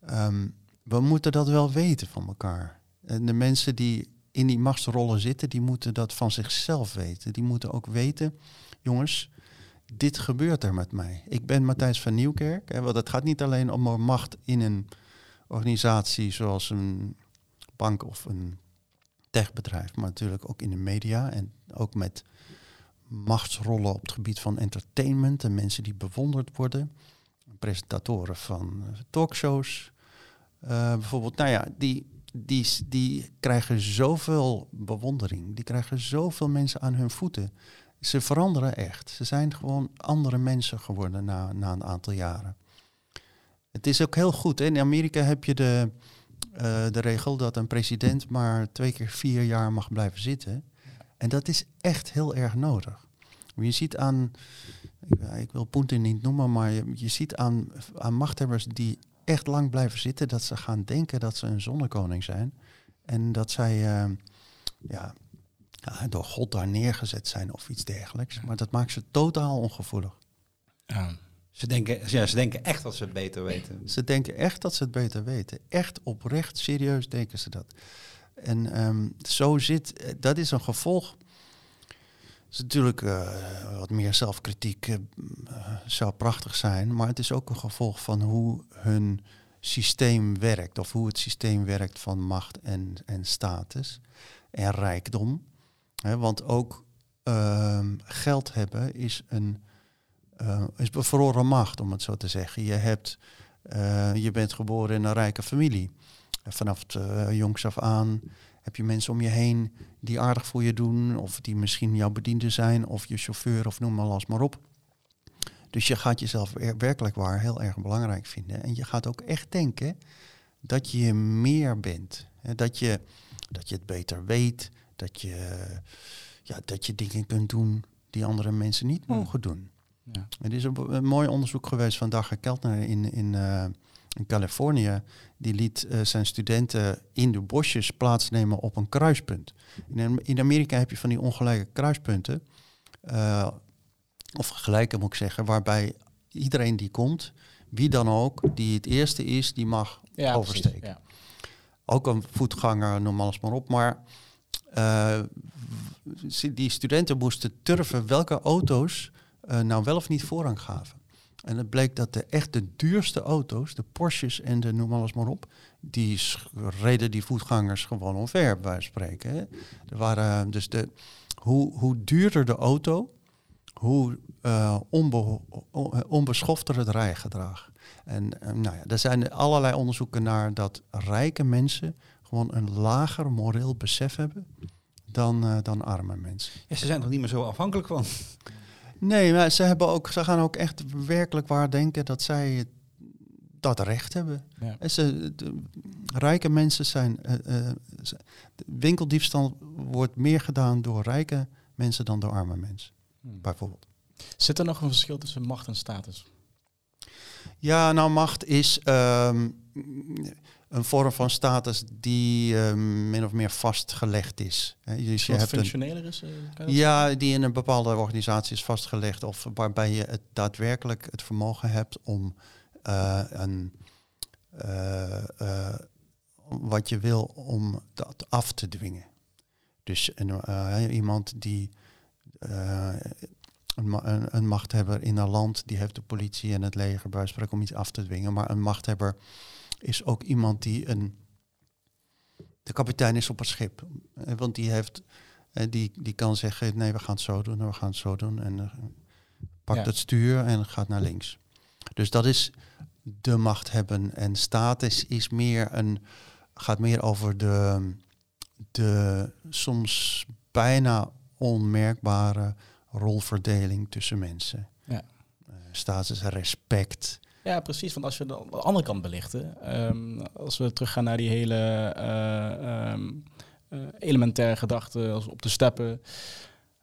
ehm, 0.00 0.48
we 0.82 1.00
moeten 1.00 1.32
dat 1.32 1.48
wel 1.48 1.72
weten 1.72 2.06
van 2.06 2.26
elkaar. 2.26 2.80
En 3.06 3.26
de 3.26 3.32
mensen 3.32 3.74
die 3.76 4.08
in 4.30 4.46
die 4.46 4.58
machtsrollen 4.58 5.20
zitten, 5.20 5.48
die 5.50 5.60
moeten 5.60 5.94
dat 5.94 6.12
van 6.12 6.30
zichzelf 6.30 6.94
weten. 6.94 7.32
Die 7.32 7.42
moeten 7.42 7.72
ook 7.72 7.86
weten, 7.86 8.38
jongens, 8.82 9.30
dit 9.94 10.18
gebeurt 10.18 10.64
er 10.64 10.74
met 10.74 10.92
mij. 10.92 11.22
Ik 11.28 11.46
ben 11.46 11.64
Matthijs 11.64 12.00
van 12.00 12.14
Nieuwkerk. 12.14 12.72
Hè, 12.72 12.80
want 12.80 12.96
het 12.96 13.08
gaat 13.08 13.24
niet 13.24 13.42
alleen 13.42 13.70
om 13.70 14.00
macht 14.02 14.36
in 14.44 14.60
een 14.60 14.88
organisatie 15.46 16.30
zoals 16.32 16.70
een 16.70 17.16
bank 17.76 18.04
of 18.04 18.24
een 18.24 18.58
techbedrijf, 19.42 19.96
maar 19.96 20.04
natuurlijk 20.04 20.48
ook 20.48 20.62
in 20.62 20.70
de 20.70 20.76
media 20.76 21.30
en 21.32 21.52
ook 21.72 21.94
met 21.94 22.24
machtsrollen 23.08 23.94
op 23.94 24.00
het 24.00 24.12
gebied 24.12 24.40
van 24.40 24.58
entertainment 24.58 25.44
en 25.44 25.54
mensen 25.54 25.82
die 25.82 25.94
bewonderd 25.94 26.56
worden. 26.56 26.92
Presentatoren 27.58 28.36
van 28.36 28.82
eh, 28.86 28.98
talkshows. 29.10 29.92
Uh, 30.64 30.70
bijvoorbeeld, 30.92 31.36
nou 31.36 31.50
ja, 31.50 31.68
die, 31.78 32.06
die, 32.32 32.66
die 32.86 33.30
krijgen 33.40 33.80
zoveel 33.80 34.68
bewondering. 34.70 35.54
Die 35.54 35.64
krijgen 35.64 36.00
zoveel 36.00 36.48
mensen 36.48 36.80
aan 36.80 36.94
hun 36.94 37.10
voeten. 37.10 37.52
Ze 38.00 38.20
veranderen 38.20 38.76
echt. 38.76 39.10
Ze 39.10 39.24
zijn 39.24 39.54
gewoon 39.54 39.90
andere 39.96 40.38
mensen 40.38 40.80
geworden 40.80 41.24
na, 41.24 41.52
na 41.52 41.72
een 41.72 41.84
aantal 41.84 42.12
jaren. 42.12 42.56
Het 43.70 43.86
is 43.86 44.02
ook 44.02 44.14
heel 44.14 44.32
goed. 44.32 44.60
In 44.60 44.78
Amerika 44.78 45.20
heb 45.20 45.44
je 45.44 45.54
de, 45.54 45.90
de 46.90 47.00
regel 47.00 47.36
dat 47.36 47.56
een 47.56 47.66
president 47.66 48.28
maar 48.28 48.72
twee 48.72 48.92
keer 48.92 49.08
vier 49.08 49.42
jaar 49.42 49.72
mag 49.72 49.88
blijven 49.88 50.20
zitten. 50.20 50.64
En 51.16 51.28
dat 51.28 51.48
is 51.48 51.64
echt 51.80 52.12
heel 52.12 52.34
erg 52.34 52.54
nodig. 52.54 53.06
Je 53.54 53.70
ziet 53.70 53.96
aan, 53.96 54.30
ik, 55.08 55.20
ik 55.20 55.52
wil 55.52 55.64
Poetin 55.64 56.02
niet 56.02 56.22
noemen, 56.22 56.52
maar 56.52 56.70
je, 56.70 56.92
je 56.94 57.08
ziet 57.08 57.36
aan, 57.36 57.68
aan 57.98 58.14
machthebbers 58.14 58.64
die 58.64 58.98
echt 59.24 59.46
lang 59.46 59.70
blijven 59.70 59.98
zitten, 59.98 60.28
dat 60.28 60.42
ze 60.42 60.56
gaan 60.56 60.84
denken 60.84 61.20
dat 61.20 61.36
ze 61.36 61.46
een 61.46 61.60
zonnekoning 61.60 62.24
zijn. 62.24 62.54
En 63.04 63.32
dat 63.32 63.50
zij 63.50 64.04
uh, 64.04 64.10
ja, 64.78 65.14
door 66.08 66.24
God 66.24 66.52
daar 66.52 66.68
neergezet 66.68 67.28
zijn 67.28 67.52
of 67.52 67.68
iets 67.68 67.84
dergelijks. 67.84 68.40
Maar 68.40 68.56
dat 68.56 68.70
maakt 68.70 68.92
ze 68.92 69.02
totaal 69.10 69.60
ongevoelig. 69.60 70.18
Ja. 70.86 71.16
Ze 71.56 71.66
denken, 71.66 72.00
ja, 72.06 72.26
ze 72.26 72.34
denken 72.34 72.64
echt 72.64 72.82
dat 72.82 72.94
ze 72.94 73.04
het 73.04 73.12
beter 73.12 73.44
weten. 73.44 73.88
Ze 73.88 74.04
denken 74.04 74.36
echt 74.36 74.60
dat 74.62 74.74
ze 74.74 74.82
het 74.82 74.92
beter 74.92 75.24
weten. 75.24 75.58
Echt 75.68 76.00
oprecht, 76.02 76.58
serieus 76.58 77.08
denken 77.08 77.38
ze 77.38 77.50
dat. 77.50 77.74
En 78.34 78.84
um, 78.86 79.14
zo 79.28 79.58
zit, 79.58 80.14
dat 80.20 80.38
is 80.38 80.50
een 80.50 80.60
gevolg. 80.60 81.16
Het 81.88 82.50
is 82.50 82.58
natuurlijk 82.58 83.00
uh, 83.00 83.78
wat 83.78 83.90
meer 83.90 84.14
zelfkritiek 84.14 84.86
uh, 84.86 84.96
zou 85.86 86.12
prachtig 86.12 86.54
zijn, 86.54 86.94
maar 86.94 87.06
het 87.06 87.18
is 87.18 87.32
ook 87.32 87.50
een 87.50 87.58
gevolg 87.58 88.02
van 88.02 88.22
hoe 88.22 88.64
hun 88.74 89.24
systeem 89.60 90.38
werkt, 90.38 90.78
of 90.78 90.92
hoe 90.92 91.06
het 91.06 91.18
systeem 91.18 91.64
werkt 91.64 91.98
van 91.98 92.20
macht 92.20 92.60
en, 92.60 92.94
en 93.06 93.24
status 93.24 94.00
en 94.50 94.70
rijkdom. 94.70 95.44
Want 96.02 96.42
ook 96.42 96.84
uh, 97.24 97.86
geld 98.04 98.54
hebben 98.54 98.94
is 98.94 99.22
een 99.28 99.64
uh, 100.42 100.64
is 100.76 100.90
bevroren 100.90 101.46
macht, 101.46 101.80
om 101.80 101.92
het 101.92 102.02
zo 102.02 102.14
te 102.14 102.28
zeggen. 102.28 102.62
Je, 102.62 102.72
hebt, 102.72 103.18
uh, 103.72 104.14
je 104.14 104.30
bent 104.30 104.52
geboren 104.52 104.96
in 104.96 105.04
een 105.04 105.12
rijke 105.12 105.42
familie. 105.42 105.90
Vanaf 106.48 106.84
uh, 106.96 107.32
jongs 107.32 107.66
af 107.66 107.78
aan 107.78 108.20
heb 108.62 108.76
je 108.76 108.84
mensen 108.84 109.12
om 109.12 109.20
je 109.20 109.28
heen 109.28 109.76
die 110.00 110.20
aardig 110.20 110.46
voor 110.46 110.62
je 110.62 110.72
doen, 110.72 111.16
of 111.16 111.40
die 111.40 111.56
misschien 111.56 111.94
jouw 111.94 112.10
bediende 112.10 112.50
zijn, 112.50 112.86
of 112.86 113.06
je 113.06 113.16
chauffeur, 113.16 113.66
of 113.66 113.80
noem 113.80 113.94
maar 113.94 114.06
alles 114.06 114.26
maar 114.26 114.40
op. 114.40 114.58
Dus 115.70 115.86
je 115.86 115.96
gaat 115.96 116.20
jezelf 116.20 116.52
werkelijk 116.78 117.14
waar 117.14 117.40
heel 117.40 117.62
erg 117.62 117.76
belangrijk 117.76 118.26
vinden. 118.26 118.62
En 118.62 118.74
je 118.74 118.84
gaat 118.84 119.06
ook 119.06 119.20
echt 119.20 119.52
denken 119.52 119.98
dat 120.60 120.90
je 120.90 121.14
meer 121.14 121.80
bent. 121.80 122.26
Dat 122.54 122.78
je, 122.78 123.00
dat 123.50 123.68
je 123.68 123.74
het 123.74 123.86
beter 123.86 124.24
weet, 124.24 124.70
dat 124.96 125.20
je, 125.20 125.56
ja, 126.42 126.60
dat 126.64 126.86
je 126.86 126.94
dingen 126.94 127.26
kunt 127.26 127.48
doen 127.48 127.84
die 128.10 128.24
andere 128.24 128.52
mensen 128.52 128.86
niet 128.86 129.06
mogen 129.06 129.40
doen. 129.40 129.70
Ja. 130.12 130.28
Er 130.40 130.52
is 130.52 130.64
een, 130.64 130.94
een, 130.94 131.04
mooi 131.04 131.28
onderzoek 131.28 131.66
geweest 131.66 131.98
van 131.98 132.10
Dager 132.10 132.36
Keltner 132.36 132.78
in, 132.78 133.12
in, 133.12 133.32
uh, 133.32 133.64
in 134.16 134.26
Californië. 134.26 135.02
Die 135.36 135.54
liet 135.54 135.86
uh, 135.88 136.00
zijn 136.00 136.26
studenten 136.26 136.98
in 137.12 137.32
de 137.32 137.40
bosjes 137.40 137.90
plaatsnemen 137.90 138.58
op 138.58 138.76
een 138.76 138.88
kruispunt. 138.88 139.54
In, 139.94 140.20
in 140.22 140.40
Amerika 140.40 140.78
heb 140.78 140.90
je 140.90 140.96
van 140.96 141.08
die 141.08 141.20
ongelijke 141.20 141.68
kruispunten. 141.72 142.42
Uh, 143.04 143.48
of 144.38 144.48
gelijke 144.48 144.98
moet 144.98 145.06
ik 145.06 145.14
zeggen, 145.14 145.44
waarbij 145.44 145.94
iedereen 146.28 146.76
die 146.76 146.90
komt, 146.90 147.32
wie 147.68 147.88
dan 147.88 148.08
ook, 148.08 148.42
die 148.54 148.74
het 148.74 148.86
eerste 148.86 149.24
is, 149.24 149.54
die 149.54 149.66
mag 149.66 150.00
ja, 150.14 150.34
oversteken. 150.34 150.80
Precies, 150.80 150.96
ja. 150.96 151.14
Ook 151.84 152.06
een 152.06 152.24
voetganger, 152.30 153.00
noem 153.00 153.20
alles 153.20 153.40
maar 153.40 153.52
op. 153.52 153.68
Maar 153.68 154.02
die 156.54 156.70
studenten 156.70 157.18
moesten 157.18 157.62
turven 157.62 158.06
welke 158.06 158.40
auto's 158.40 159.10
uh, 159.48 159.60
nou 159.60 159.84
wel 159.84 159.96
of 159.96 160.08
niet 160.08 160.24
voorrang 160.24 160.60
gaven. 160.60 160.98
En 161.44 161.56
het 161.56 161.70
bleek 161.70 161.96
dat 161.96 162.12
de 162.12 162.24
echt 162.24 162.52
de 162.52 162.68
duurste 162.76 163.20
auto's, 163.22 163.74
de 163.74 163.84
Porsches 163.92 164.40
en 164.40 164.60
de 164.60 164.72
noem 164.72 164.92
alles 164.92 165.12
maar 165.12 165.26
op, 165.26 165.46
die 165.80 166.20
reden 166.80 167.10
die 167.10 167.24
voetgangers 167.24 167.84
gewoon 167.84 168.16
omver, 168.16 168.60
bij 168.60 168.80
spreken. 168.80 169.34
Er 169.88 169.96
waren 169.96 170.50
dus 170.50 170.68
de, 170.68 170.88
hoe, 171.42 171.78
hoe 171.78 172.04
duurder 172.04 172.44
de 172.44 172.54
auto, 172.54 173.10
hoe 173.80 174.18
uh, 174.42 174.80
onbe, 174.90 175.40
onbeschofter 176.08 176.76
het 176.76 176.88
rijgedrag. 176.88 177.70
En 178.04 178.28
nou 178.40 178.76
ja, 178.76 178.82
er 178.86 178.98
zijn 178.98 179.30
allerlei 179.30 179.74
onderzoeken 179.74 180.22
naar 180.22 180.54
dat 180.54 180.82
rijke 180.90 181.44
mensen 181.44 181.96
gewoon 182.22 182.48
een 182.54 182.70
lager 182.70 183.32
moreel 183.32 183.74
besef 183.74 184.16
hebben 184.16 184.46
dan, 185.04 185.60
dan 185.62 185.84
arme 185.84 186.16
mensen. 186.16 186.52
Ja, 186.68 186.76
ze 186.76 186.86
zijn 186.86 187.00
toch 187.00 187.10
niet 187.10 187.20
meer 187.20 187.28
zo 187.28 187.42
afhankelijk 187.42 187.86
van? 187.86 188.04
Nee, 188.98 189.32
maar 189.32 189.50
ze, 189.50 189.62
hebben 189.62 189.88
ook, 189.88 190.08
ze 190.08 190.24
gaan 190.24 190.38
ook 190.38 190.56
echt 190.56 190.82
werkelijk 191.06 191.48
waar 191.48 191.70
denken 191.70 192.04
dat 192.04 192.22
zij 192.22 192.64
dat 193.60 193.80
recht 193.80 194.12
hebben. 194.12 194.44
Ja. 194.60 194.76
En 194.78 194.90
ze, 194.90 195.32
de, 195.34 195.62
rijke 196.14 196.48
mensen 196.48 196.86
zijn. 196.86 197.18
Uh, 197.46 197.60
uh, 197.62 197.70
winkeldiefstal 198.66 199.56
wordt 199.76 200.16
meer 200.16 200.40
gedaan 200.40 200.82
door 200.82 201.02
rijke 201.02 201.46
mensen 201.74 202.04
dan 202.04 202.20
door 202.20 202.30
arme 202.30 202.56
mensen, 202.56 202.92
hmm. 203.20 203.40
bijvoorbeeld. 203.40 203.86
Zit 204.36 204.58
er 204.58 204.64
nog 204.64 204.80
een 204.80 204.88
verschil 204.88 205.18
tussen 205.18 205.42
macht 205.42 205.66
en 205.66 205.76
status? 205.76 206.26
Ja, 207.58 207.92
nou, 207.92 208.10
macht 208.10 208.44
is. 208.44 208.80
Um, 208.84 209.64
een 210.68 210.84
vorm 210.84 211.12
van 211.12 211.30
status 211.30 211.84
die 211.92 212.54
uh, 212.54 212.72
min 213.10 213.24
of 213.24 213.32
meer 213.32 213.50
vastgelegd 213.50 214.40
is. 214.40 214.76
He, 214.80 214.96
dus 214.96 215.26
je 215.26 215.32
hebt 215.32 215.48
functioneler 215.48 216.04
is? 216.04 216.22
Uh, 216.22 216.68
ja, 216.68 217.14
die 217.14 217.34
in 217.34 217.42
een 217.42 217.52
bepaalde 217.52 217.96
organisatie 217.96 218.56
is 218.56 218.64
vastgelegd. 218.64 219.22
Of 219.22 219.46
waarbij 219.54 219.90
je 219.90 220.02
het 220.02 220.20
daadwerkelijk 220.32 221.08
het 221.10 221.22
vermogen 221.22 221.70
hebt 221.70 221.98
om 222.02 222.34
uh, 222.88 223.22
een, 223.28 223.72
wat 226.48 226.88
je 226.88 226.98
wil 226.98 227.22
om 227.34 227.80
dat 227.94 228.26
af 228.28 228.52
te 228.52 228.68
dwingen. 228.68 229.04
Dus 229.82 230.10
een, 230.14 230.90
iemand 230.90 231.32
die 231.36 231.70
een, 232.38 234.36
een, 234.36 234.48
machthebber 234.48 235.02
in 235.02 235.16
een 235.16 235.28
land, 235.28 235.62
die 235.66 235.76
heeft 235.76 235.94
de 235.94 236.02
politie 236.02 236.54
en 236.54 236.62
het 236.62 236.74
leger 236.74 237.10
bij 237.10 237.28
om 237.50 237.62
iets 237.62 237.74
af 237.74 237.90
te 237.90 238.04
dwingen. 238.04 238.32
Maar 238.32 238.50
een 238.50 238.60
machthebber 238.60 239.16
is 239.78 240.04
ook 240.04 240.22
iemand 240.22 240.62
die 240.62 240.88
een. 240.88 241.18
De 242.62 242.72
kapitein 242.72 243.16
is 243.16 243.30
op 243.30 243.38
het 243.38 243.48
schip. 243.48 243.86
Eh, 244.14 244.34
want 244.36 244.54
die 244.54 244.70
heeft. 244.70 245.02
Eh, 245.52 245.66
die, 245.70 245.92
die 246.00 246.12
kan 246.12 246.36
zeggen: 246.36 246.76
nee, 246.76 246.92
we 246.92 246.98
gaan 246.98 247.14
het 247.14 247.24
zo 247.24 247.42
doen 247.42 247.60
en 247.60 247.66
we 247.66 247.72
gaan 247.72 247.88
het 247.88 247.96
zo 247.96 248.16
doen. 248.16 248.42
En 248.42 248.58
uh, 248.58 248.72
pakt 249.64 249.86
het 249.86 249.96
stuur 249.96 250.44
en 250.44 250.66
gaat 250.66 250.88
naar 250.88 251.00
links. 251.00 251.38
Dus 251.94 252.10
dat 252.10 252.26
is 252.26 252.52
de 253.02 253.36
macht 253.36 253.72
hebben. 253.72 254.14
En 254.14 254.36
status 254.36 255.06
is 255.06 255.28
meer 255.28 255.68
een. 255.72 256.04
gaat 256.54 256.78
meer 256.78 257.02
over 257.02 257.36
de. 257.36 257.94
de 258.70 259.30
soms 259.48 260.24
bijna 260.50 261.10
onmerkbare 261.38 262.54
rolverdeling 262.90 263.90
tussen 263.90 264.18
mensen. 264.18 264.68
Ja. 264.84 265.02
Uh, 265.48 265.54
status, 265.72 266.22
respect. 266.22 267.20
Ja, 267.46 267.60
precies. 267.60 267.92
Want 267.92 268.06
als 268.06 268.18
je 268.18 268.26
de 268.26 268.34
andere 268.34 268.84
kant 268.84 269.02
belichten, 269.02 269.74
um, 269.88 270.20
als 270.32 270.58
we 270.58 270.72
teruggaan 270.72 271.04
naar 271.04 271.16
die 271.16 271.28
hele 271.28 271.94
uh, 271.96 272.92
um, 272.92 273.22
uh, 273.70 273.80
elementaire 273.98 274.56
gedachte 274.56 275.10
als 275.10 275.26
op 275.26 275.42
de 275.42 275.48
steppen. 275.48 276.00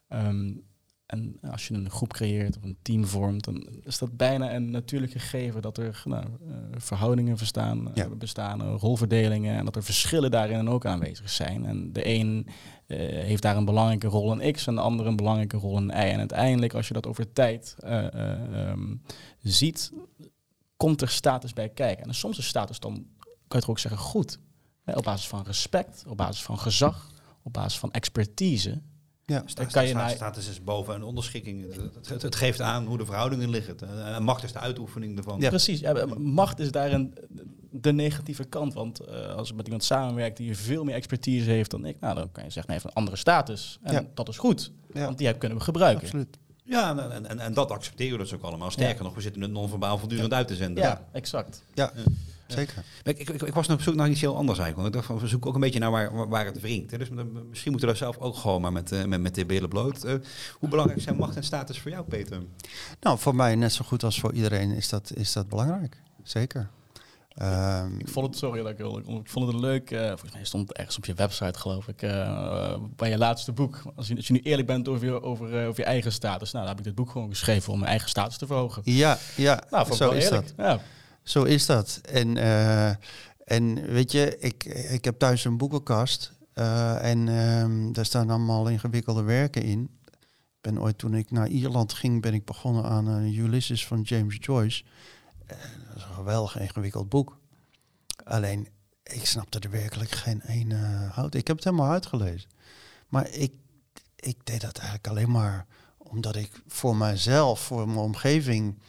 Um, 0.08 0.64
en 1.06 1.38
als 1.52 1.68
je 1.68 1.74
een 1.74 1.90
groep 1.90 2.14
creëert 2.14 2.58
of 2.58 2.64
een 2.64 2.78
team 2.82 3.06
vormt, 3.06 3.44
dan 3.44 3.68
is 3.84 3.98
dat 3.98 4.18
bijna 4.18 4.54
een 4.54 4.72
natuurlijk 4.72 5.12
gegeven 5.12 5.62
dat 5.62 5.78
er 5.78 6.02
nou, 6.06 6.26
uh, 6.26 6.56
verhoudingen 6.78 7.38
verstaan, 7.38 7.92
ja. 7.94 8.10
bestaan, 8.10 8.62
rolverdelingen 8.62 9.58
en 9.58 9.66
dat 9.66 9.76
er 9.76 9.84
verschillen 9.84 10.32
daarin 10.32 10.70
ook 10.70 10.86
aanwezig 10.86 11.30
zijn. 11.30 11.66
En 11.66 11.94
de 11.94 12.08
een 12.08 12.48
uh, 12.88 12.98
heeft 12.98 13.42
daar 13.42 13.58
een 13.58 13.66
belangrijke 13.66 14.08
rol 14.08 14.40
in 14.40 14.54
X 14.54 14.68
en 14.68 14.76
de 14.76 14.82
ander 14.82 15.06
een 15.06 15.16
belangrijke 15.16 15.58
rol 15.58 15.78
in 15.78 15.90
Y. 15.90 15.92
En 15.92 16.20
uiteindelijk, 16.20 16.74
als 16.74 16.88
je 16.88 16.94
dat 16.94 17.08
over 17.08 17.34
tijd 17.34 17.76
uh, 17.84 18.70
um, 18.70 19.02
ziet, 19.40 19.92
komt 20.84 21.02
er 21.02 21.10
status 21.10 21.54
bij 21.54 21.70
kijken. 21.70 22.06
En 22.06 22.16
soms 22.16 22.38
is 22.38 22.48
status 22.48 22.80
dan, 22.80 22.94
kan 22.94 23.34
je 23.48 23.56
het 23.58 23.68
ook 23.68 23.80
zeggen, 23.80 24.00
goed. 24.02 24.40
Hè, 24.84 24.94
op 24.94 25.04
basis 25.04 25.28
van 25.28 25.44
respect, 25.44 26.04
op 26.08 26.18
basis 26.18 26.44
van 26.44 26.60
gezag, 26.60 27.12
op 27.44 27.54
basis 27.54 27.80
van 27.80 27.92
expertise. 27.92 28.82
Ja, 29.26 29.44
dan 29.54 29.68
kan 29.68 29.88
je 29.88 29.94
naar... 29.94 30.10
status 30.10 30.48
is 30.48 30.64
boven 30.64 30.96
een 30.96 31.04
onderschikking. 31.04 31.76
Het, 32.08 32.22
het, 32.22 32.36
geeft 32.36 32.62
aan 32.62 32.86
hoe 32.86 32.98
de 32.98 33.06
verhoudingen 33.06 33.50
liggen. 33.50 34.06
En 34.16 34.24
macht 34.24 34.44
is 34.44 34.52
de 34.52 34.60
uitoefening 34.60 35.18
ervan. 35.18 35.40
Ja. 35.40 35.50
Precies. 35.50 35.80
Ja, 35.80 36.06
macht 36.18 36.60
is 36.60 36.72
daarin 36.72 37.14
de 37.72 37.94
negatieve 37.94 38.44
kant. 38.44 38.74
Want 38.74 39.00
eh, 39.00 39.36
als 39.36 39.50
ik 39.50 39.56
met 39.56 39.66
iemand 39.66 39.84
samenwerkt 39.84 40.38
die 40.38 40.58
veel 40.58 40.84
meer 40.84 40.96
expertise 40.96 41.50
heeft 41.50 41.72
dan 41.72 41.86
ik, 41.86 42.00
nou, 42.00 42.16
dan 42.16 42.32
kan 42.32 42.44
je 42.44 42.50
zeggen, 42.50 42.72
nee, 42.72 42.80
heeft 42.82 42.92
een 42.92 43.02
andere 43.02 43.18
status. 43.18 43.80
En 43.82 43.94
Ja. 43.94 44.06
dat 44.14 44.30
is 44.30 44.38
goed, 44.38 44.72
Ja. 44.94 45.06
want 45.06 45.18
die 45.18 45.28
heb- 45.28 45.40
kunnen 45.40 45.58
we 45.58 45.64
gebruiken. 45.64 46.04
Absoluut. 46.04 46.38
Ja, 46.64 46.90
en, 46.98 47.12
en, 47.12 47.26
en, 47.30 47.40
en 47.40 47.54
dat 47.54 47.72
accepteren 47.72 48.18
we 48.18 48.24
dus 48.24 48.34
ook 48.34 48.42
allemaal. 48.44 48.72
Sterker 48.72 49.04
nog, 49.04 49.16
we 49.16 49.22
zitten 49.22 49.42
het 49.42 49.52
non-verbaal 49.52 49.98
voortdurend 49.98 50.34
uit 50.34 50.48
te 50.48 50.56
zenden. 50.56 50.84
Ja, 50.84 51.06
exact. 51.12 51.64
Ja, 51.74 51.92
zeker. 52.48 52.84
Ik, 53.04 53.18
ik, 53.20 53.30
ik, 53.30 53.42
ik 53.42 53.54
was 53.54 53.68
nog 53.68 53.78
op 53.78 53.84
zoek 53.84 53.96
naar 53.96 54.10
iets 54.10 54.22
heel 54.22 54.36
anders 54.38 54.60
eigenlijk. 54.60 54.76
Want 54.76 54.88
ik 54.88 54.94
dacht 54.94 55.06
van, 55.06 55.20
we 55.20 55.28
zoeken 55.28 55.50
ook 55.50 55.56
een 55.56 55.62
beetje 55.62 55.80
naar 55.80 55.92
waar, 55.92 56.30
waar- 56.30 56.46
het 56.46 56.60
wringt. 56.62 56.92
Hè. 56.92 56.98
Dus 56.98 57.10
misschien 57.50 57.72
moeten 57.72 57.80
we 57.80 57.86
daar 57.86 57.96
zelf 57.96 58.18
ook 58.18 58.36
gewoon 58.36 58.62
maar 58.62 58.72
met, 58.72 58.92
eh, 58.92 59.04
met, 59.04 59.22
met 59.22 59.36
de 59.36 59.46
billen 59.46 59.70
bloot. 59.70 60.04
Eh, 60.04 60.14
hoe 60.60 60.70
belangrijk 60.70 61.02
zijn 61.02 61.16
macht 61.16 61.36
en 61.36 61.44
status 61.44 61.80
voor 61.80 61.92
jou, 61.92 62.04
Peter? 62.06 62.42
Nou, 63.00 63.20
voor 63.20 63.36
mij 63.36 63.56
net 63.56 63.74
zo 63.74 63.86
goed 63.86 64.04
als 64.04 64.20
voor 64.20 64.34
iedereen 64.34 64.72
is 64.72 64.90
dat, 64.90 65.12
is 65.16 65.34
dat 65.34 65.50
belangrijk. 65.50 66.02
Zeker. 66.24 66.70
Ehm, 67.36 68.00
Ik 68.00 68.08
vond 68.08 68.26
het, 68.26 68.38
sorry 68.38 68.64
dat 68.64 68.72
ik 68.72 68.80
ik 68.80 69.30
vond 69.30 69.46
het 69.46 69.56
een 69.56 69.60
leuk, 69.62 69.92
eh, 69.92 70.08
volgens 70.08 70.34
mij 70.34 70.46
stond 70.46 70.68
het 70.68 70.78
ergens 70.78 70.98
op 70.98 71.06
je 71.06 71.14
website 71.14 71.60
geloof 71.60 71.88
ik, 71.88 72.02
eh, 72.02 72.78
bij 72.96 73.10
je 73.10 73.18
laatste 73.18 73.52
boek. 73.52 73.82
Als 73.96 74.08
je, 74.08 74.16
als 74.16 74.28
je 74.28 74.34
nu 74.34 74.40
eerlijk 74.40 74.68
bent 74.68 74.88
over 74.88 75.06
je, 75.06 75.22
over, 75.22 75.60
eh, 75.60 75.68
over 75.68 75.80
je 75.80 75.86
eigen 75.86 76.12
status, 76.12 76.52
nou 76.52 76.66
dan 76.66 76.76
heb 76.76 76.86
ik 76.86 76.86
dit 76.86 76.96
boek 76.96 77.12
gewoon 77.12 77.30
geschreven 77.30 77.74
om 77.74 77.78
mijn 77.78 77.90
eigen 77.90 78.10
status 78.10 78.38
te 78.38 78.48
verhogen. 78.48 78.82
ja, 78.86 79.18
ja 79.36 79.64
Nou, 79.70 79.94
zo 79.94 80.12
is 80.12 80.30
dat. 80.30 80.54
Ja. 80.58 80.80
Zo 81.24 81.44
is 81.44 81.66
dat. 81.66 82.02
En, 82.12 82.38
en 83.46 83.86
weet 83.92 84.12
je, 84.12 84.38
ik, 84.40 84.64
ik 84.66 85.06
heb 85.06 85.20
thuis 85.20 85.46
een 85.46 85.58
boekenkast. 85.58 86.34
en 86.54 87.28
ehm, 87.28 87.92
daar 87.92 88.06
staan 88.06 88.30
allemaal 88.30 88.68
ingewikkelde 88.68 89.24
werken 89.24 89.64
in. 89.64 89.90
Ik 90.62 90.72
ben 90.72 90.82
ooit, 90.82 90.98
toen 90.98 91.14
ik 91.14 91.32
naar 91.32 91.48
Ierland 91.48 91.94
ging, 91.94 92.22
ben 92.22 92.34
ik 92.34 92.46
begonnen 92.46 92.84
aan 92.84 93.08
Ulysses 93.24 93.88
van 93.88 94.02
James 94.02 94.38
Joyce. 94.40 94.84
Eh, 95.94 96.00
dat 96.00 96.04
is 96.04 96.10
een 96.10 96.16
geweldig 96.16 96.60
ingewikkeld 96.60 97.10
boek. 97.10 97.38
Alleen, 98.24 98.68
ik 99.04 99.26
snapte 99.26 99.60
er 99.60 99.70
werkelijk 99.70 100.12
geen 100.12 100.42
ene 100.42 101.10
hout. 101.12 101.36
Ik 101.36 101.48
heb 101.48 101.56
het 101.56 101.66
helemaal 101.66 101.92
uitgelezen. 101.92 102.50
Maar 103.08 103.30
ik, 103.30 103.54
ik 104.16 104.38
deed 104.44 104.62
dat 104.62 104.78
eigenlijk 104.78 105.08
alleen 105.08 105.32
maar 105.32 105.66
omdat 105.98 106.36
ik 106.36 106.62
voor 106.68 106.96
mijzelf, 106.96 107.60
voor 107.60 107.88
mijn 107.88 108.00
omgeving, 108.00 108.80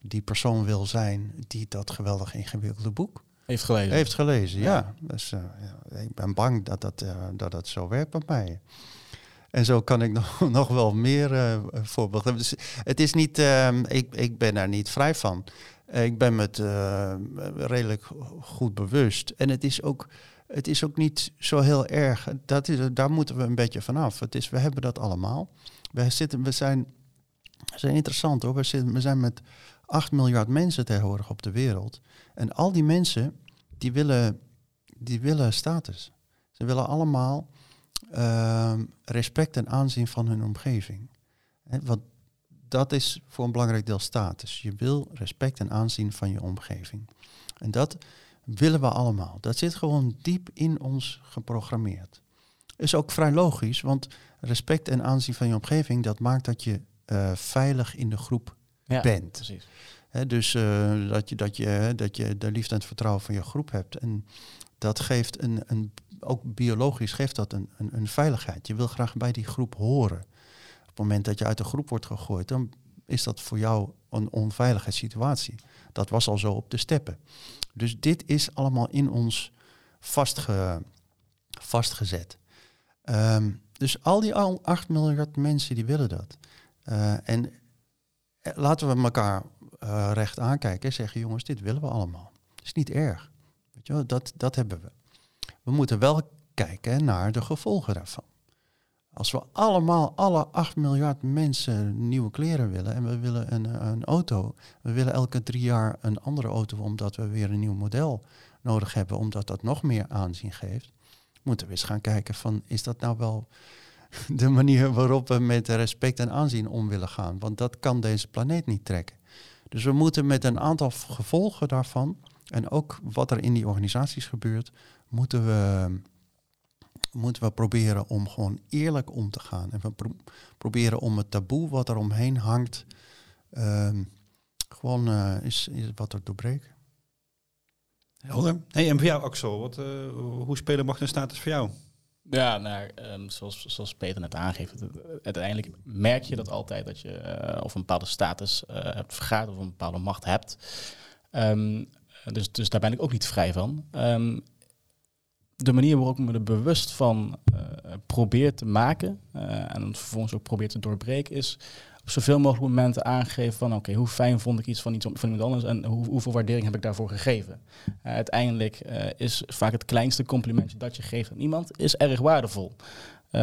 die 0.00 0.22
persoon 0.22 0.64
wil 0.64 0.86
zijn 0.86 1.32
die 1.46 1.66
dat 1.68 1.90
geweldig 1.90 2.34
ingewikkelde 2.34 2.90
boek 2.90 3.24
Heeft 3.46 3.64
gelezen. 3.64 3.92
heeft 3.92 4.14
gelezen. 4.14 4.60
Ja, 4.60 4.94
dus, 5.00 5.32
eh, 5.32 5.40
ja, 5.90 5.96
ik 5.98 6.14
ben 6.14 6.34
bang 6.34 6.64
dat 6.64 6.80
dat, 6.80 7.02
eh, 7.02 7.26
dat 7.32 7.50
dat 7.50 7.68
zo 7.68 7.88
werkt 7.88 8.10
bij 8.10 8.22
mij. 8.26 8.60
En 9.50 9.64
zo 9.64 9.82
kan 9.82 10.02
ik 10.02 10.12
nog, 10.18 10.50
nog 10.50 10.68
wel 10.68 10.94
meer 10.94 11.34
eh 11.34 11.58
voorbeelden. 11.72 12.36
Dus 12.36 12.54
het 12.82 13.00
is 13.00 13.12
niet, 13.14 13.38
ehm, 13.38 13.84
ik, 13.88 14.14
ik 14.14 14.38
ben 14.38 14.54
daar 14.54 14.68
niet 14.68 14.88
vrij 14.90 15.14
van. 15.14 15.44
Eh, 15.90 16.04
ik 16.04 16.18
ben 16.18 16.34
me 16.34 16.42
het 16.42 16.58
eh, 16.58 17.14
redelijk 17.54 18.08
goed 18.40 18.74
bewust. 18.74 19.30
En 19.30 19.48
het 19.48 19.64
is 19.64 19.82
ook, 19.82 20.08
het 20.46 20.68
is 20.68 20.84
ook 20.84 20.96
niet 20.96 21.32
zo 21.38 21.60
heel 21.60 21.86
erg. 21.86 22.28
Dat 22.44 22.68
is, 22.68 22.78
daar 22.92 23.10
moeten 23.10 23.36
we 23.36 23.42
een 23.42 23.54
beetje 23.54 23.82
vanaf. 23.82 24.20
Het 24.20 24.34
is, 24.34 24.50
we 24.50 24.58
hebben 24.58 24.82
dat 24.82 24.98
allemaal. 24.98 25.50
We, 25.92 26.10
zitten, 26.10 26.42
we 26.42 26.50
zijn, 26.50 26.86
zijn 27.74 27.94
interessant 27.94 28.42
hoor. 28.42 28.54
We, 28.54 28.62
zitten, 28.62 28.92
we 28.92 29.00
zijn 29.00 29.20
met 29.20 29.40
8 29.84 30.12
miljard 30.12 30.48
mensen 30.48 30.84
tegenwoordig 30.84 31.30
op 31.30 31.42
de 31.42 31.50
wereld. 31.50 32.00
En 32.34 32.52
al 32.52 32.72
die 32.72 32.84
mensen, 32.84 33.36
die 33.78 33.92
willen, 33.92 34.40
die 34.96 35.20
willen 35.20 35.52
status. 35.52 36.12
Ze 36.50 36.64
willen 36.64 36.86
allemaal 36.86 37.50
ehm, 38.10 38.84
respect 39.04 39.56
en 39.56 39.68
aanzien 39.68 40.06
van 40.06 40.26
hun 40.28 40.42
omgeving. 40.42 41.10
Hè, 41.68 41.78
want 41.82 42.00
dat 42.70 42.92
is 42.92 43.20
voor 43.28 43.44
een 43.44 43.52
belangrijk 43.52 43.86
deel 43.86 43.98
status. 43.98 44.62
Je 44.62 44.72
wil 44.76 45.08
respect 45.14 45.60
en 45.60 45.70
aanzien 45.70 46.12
van 46.12 46.30
je 46.30 46.42
omgeving. 46.42 47.08
En 47.58 47.70
dat 47.70 47.96
willen 48.44 48.80
we 48.80 48.88
allemaal. 48.88 49.38
Dat 49.40 49.56
zit 49.56 49.74
gewoon 49.74 50.16
diep 50.22 50.48
in 50.54 50.80
ons 50.80 51.20
geprogrammeerd. 51.22 52.20
Is 52.76 52.94
ook 52.94 53.10
vrij 53.10 53.32
logisch, 53.32 53.80
want 53.80 54.08
respect 54.40 54.88
en 54.88 55.02
aanzien 55.02 55.34
van 55.34 55.48
je 55.48 55.54
omgeving, 55.54 56.02
dat 56.04 56.18
maakt 56.18 56.44
dat 56.44 56.64
je 56.64 56.80
eh, 57.04 57.32
veilig 57.34 57.94
in 57.96 58.10
de 58.10 58.16
groep 58.16 58.56
ja, 58.84 59.00
bent. 59.00 59.30
Precies. 59.30 59.68
Dus 60.26 60.54
eh, 60.54 61.08
dat, 61.08 61.28
je, 61.28 61.34
dat, 61.34 61.56
je, 61.56 61.92
dat 61.96 62.16
je 62.16 62.38
de 62.38 62.50
liefde 62.50 62.70
en 62.70 62.76
het 62.76 62.86
vertrouwen 62.86 63.22
van 63.22 63.34
je 63.34 63.42
groep 63.42 63.70
hebt. 63.70 63.96
En 63.96 64.26
dat 64.78 65.00
geeft 65.00 65.42
een, 65.42 65.62
een 65.66 65.92
ook 66.20 66.42
biologisch 66.44 67.12
geeft 67.12 67.36
dat 67.36 67.52
een, 67.52 67.70
een, 67.78 67.88
een 67.92 68.06
veiligheid. 68.06 68.66
Je 68.66 68.74
wil 68.74 68.86
graag 68.86 69.14
bij 69.14 69.32
die 69.32 69.46
groep 69.46 69.74
horen. 69.74 70.24
Moment 71.00 71.24
dat 71.24 71.38
je 71.38 71.44
uit 71.44 71.58
de 71.58 71.64
groep 71.64 71.88
wordt 71.88 72.06
gegooid, 72.06 72.48
dan 72.48 72.72
is 73.06 73.22
dat 73.22 73.40
voor 73.40 73.58
jou 73.58 73.90
een 74.10 74.32
onveilige 74.32 74.90
situatie. 74.90 75.54
Dat 75.92 76.08
was 76.08 76.28
al 76.28 76.38
zo 76.38 76.52
op 76.52 76.70
de 76.70 76.76
steppen. 76.76 77.18
Dus 77.74 78.00
dit 78.00 78.22
is 78.26 78.54
allemaal 78.54 78.88
in 78.88 79.10
ons 79.10 79.52
vastge, 80.00 80.82
vastgezet. 81.50 82.38
Ehm, 83.02 83.50
dus 83.72 84.02
al 84.02 84.20
die 84.20 84.34
al 84.34 84.58
8 84.62 84.88
miljard 84.88 85.36
mensen 85.36 85.74
die 85.74 85.84
willen 85.84 86.08
dat. 86.08 86.38
Eh, 86.82 87.28
en 87.28 87.52
eh, 88.40 88.56
laten 88.56 88.88
we 88.88 89.02
elkaar 89.02 89.42
eh, 89.78 90.10
recht 90.14 90.38
aankijken 90.38 90.88
en 90.88 90.94
zeggen, 90.94 91.20
jongens, 91.20 91.44
dit 91.44 91.60
willen 91.60 91.80
we 91.80 91.88
allemaal. 91.88 92.32
Dat 92.54 92.64
is 92.64 92.72
niet 92.72 92.90
erg. 92.90 93.30
Weet 93.72 93.86
je 93.86 94.06
dat, 94.06 94.32
dat 94.36 94.54
hebben 94.54 94.80
we. 94.80 94.90
We 95.62 95.70
moeten 95.70 95.98
wel 95.98 96.30
kijken 96.54 97.04
naar 97.04 97.32
de 97.32 97.42
gevolgen 97.42 97.94
daarvan. 97.94 98.24
Als 99.12 99.30
we 99.30 99.42
allemaal, 99.52 100.12
alle 100.16 100.46
8 100.46 100.76
miljard 100.76 101.22
mensen 101.22 102.08
nieuwe 102.08 102.30
kleren 102.30 102.70
willen 102.70 102.94
en 102.94 103.04
we 103.04 103.18
willen 103.18 103.54
een, 103.54 103.86
een 103.86 104.04
auto, 104.04 104.54
we 104.82 104.92
willen 104.92 105.12
elke 105.12 105.42
drie 105.42 105.62
jaar 105.62 105.96
een 106.00 106.20
andere 106.20 106.48
auto 106.48 106.76
omdat 106.76 107.16
we 107.16 107.28
weer 107.28 107.50
een 107.50 107.58
nieuw 107.58 107.74
model 107.74 108.24
nodig 108.60 108.94
hebben, 108.94 109.18
omdat 109.18 109.46
dat 109.46 109.62
nog 109.62 109.82
meer 109.82 110.04
aanzien 110.08 110.52
geeft, 110.52 110.92
moeten 111.42 111.66
we 111.66 111.72
eens 111.72 111.82
gaan 111.82 112.00
kijken 112.00 112.34
van, 112.34 112.62
is 112.66 112.82
dat 112.82 113.00
nou 113.00 113.16
wel 113.18 113.48
de 114.28 114.48
manier 114.48 114.92
waarop 114.92 115.28
we 115.28 115.38
met 115.38 115.68
respect 115.68 116.20
en 116.20 116.30
aanzien 116.30 116.68
om 116.68 116.88
willen 116.88 117.08
gaan? 117.08 117.38
Want 117.38 117.58
dat 117.58 117.78
kan 117.80 118.00
deze 118.00 118.28
planeet 118.28 118.66
niet 118.66 118.84
trekken. 118.84 119.16
Dus 119.68 119.84
we 119.84 119.92
moeten 119.92 120.26
met 120.26 120.44
een 120.44 120.60
aantal 120.60 120.90
gevolgen 120.90 121.68
daarvan 121.68 122.16
en 122.44 122.70
ook 122.70 122.98
wat 123.02 123.30
er 123.30 123.42
in 123.42 123.54
die 123.54 123.68
organisaties 123.68 124.26
gebeurt, 124.26 124.72
moeten 125.08 125.46
we, 125.46 125.90
moeten 127.12 127.42
we 127.42 127.50
proberen 127.50 128.08
om 128.08 128.28
gewoon 128.28 128.60
eerlijk 128.68 129.12
om 129.16 129.30
te 129.30 129.40
gaan. 129.40 129.72
En 129.72 129.80
we 129.80 129.90
pro- 129.90 130.16
proberen 130.58 130.98
om 130.98 131.16
het 131.18 131.30
taboe 131.30 131.68
wat 131.68 131.88
er 131.88 131.96
omheen 131.96 132.36
hangt, 132.36 132.84
ehm, 133.50 134.02
gewoon 134.68 135.08
eh, 135.08 135.36
is, 135.42 135.68
is 135.68 135.86
wat 135.94 136.12
er 136.12 136.20
doorbreken. 136.24 136.68
Helder. 138.20 138.60
Hey, 138.68 138.88
en 138.90 138.96
voor 138.96 139.06
jou, 139.06 139.22
Axel, 139.22 139.58
wat, 139.58 139.78
eh, 139.78 140.08
hoe 140.44 140.56
spelen 140.56 140.84
macht 140.86 141.00
en 141.00 141.08
status 141.08 141.38
voor 141.40 141.52
jou? 141.52 141.70
Ja, 142.22 142.58
nou, 142.58 142.88
ehm, 142.94 143.28
zoals, 143.28 143.66
zoals 143.66 143.94
Peter 143.94 144.20
net 144.20 144.34
aangeeft, 144.34 144.74
uiteindelijk 145.22 145.70
merk 145.84 146.22
je 146.22 146.36
dat 146.36 146.48
altijd 146.48 146.86
dat 146.86 147.00
je 147.00 147.12
eh, 147.12 147.64
of 147.64 147.74
een 147.74 147.80
bepaalde 147.80 148.06
status 148.06 148.66
eh, 148.66 148.76
hebt 148.94 149.14
vergaard 149.14 149.48
of 149.48 149.56
een 149.56 149.68
bepaalde 149.68 149.98
macht 149.98 150.24
hebt. 150.24 150.56
Ehm, 151.30 151.84
dus, 152.24 152.52
dus 152.52 152.68
daar 152.68 152.80
ben 152.80 152.92
ik 152.92 153.02
ook 153.02 153.12
niet 153.12 153.26
vrij 153.26 153.52
van. 153.52 153.84
Ehm, 153.90 154.38
de 155.64 155.72
manier 155.72 155.96
waarop 155.96 156.18
ik 156.18 156.24
me 156.24 156.32
er 156.32 156.42
bewust 156.42 156.90
van 156.90 157.38
eh, 157.54 157.60
probeer 158.06 158.54
te 158.54 158.64
maken 158.64 159.20
eh, 159.32 159.76
en 159.76 159.94
vervolgens 159.94 160.34
ook 160.34 160.42
probeer 160.42 160.68
te 160.68 160.78
doorbreken 160.78 161.36
is 161.36 161.58
op 162.02 162.10
zoveel 162.10 162.38
mogelijk 162.38 162.74
momenten 162.74 163.04
aangeven 163.04 163.52
van 163.52 163.74
oké, 163.74 163.92
hoe 163.92 164.06
fijn 164.06 164.40
vond 164.40 164.58
ik 164.58 164.66
iets 164.66 164.82
van, 164.82 164.94
iets 164.94 165.06
van 165.12 165.30
iemand 165.30 165.40
anders 165.40 165.64
en 165.64 165.84
hoe, 165.84 166.06
hoeveel 166.06 166.32
waardering 166.32 166.64
heb 166.64 166.74
ik 166.74 166.82
daarvoor 166.82 167.08
gegeven. 167.08 167.60
Uh, 167.86 168.12
uiteindelijk 168.12 168.80
uh, 168.86 169.04
is 169.16 169.42
vaak 169.46 169.72
het 169.72 169.84
kleinste 169.84 170.24
complimentje 170.24 170.76
dat 170.76 170.96
je 170.96 171.02
geeft 171.02 171.30
aan 171.30 171.38
iemand, 171.38 171.78
is 171.78 171.96
erg 171.96 172.20
waardevol. 172.20 172.72
Uh, 172.76 173.40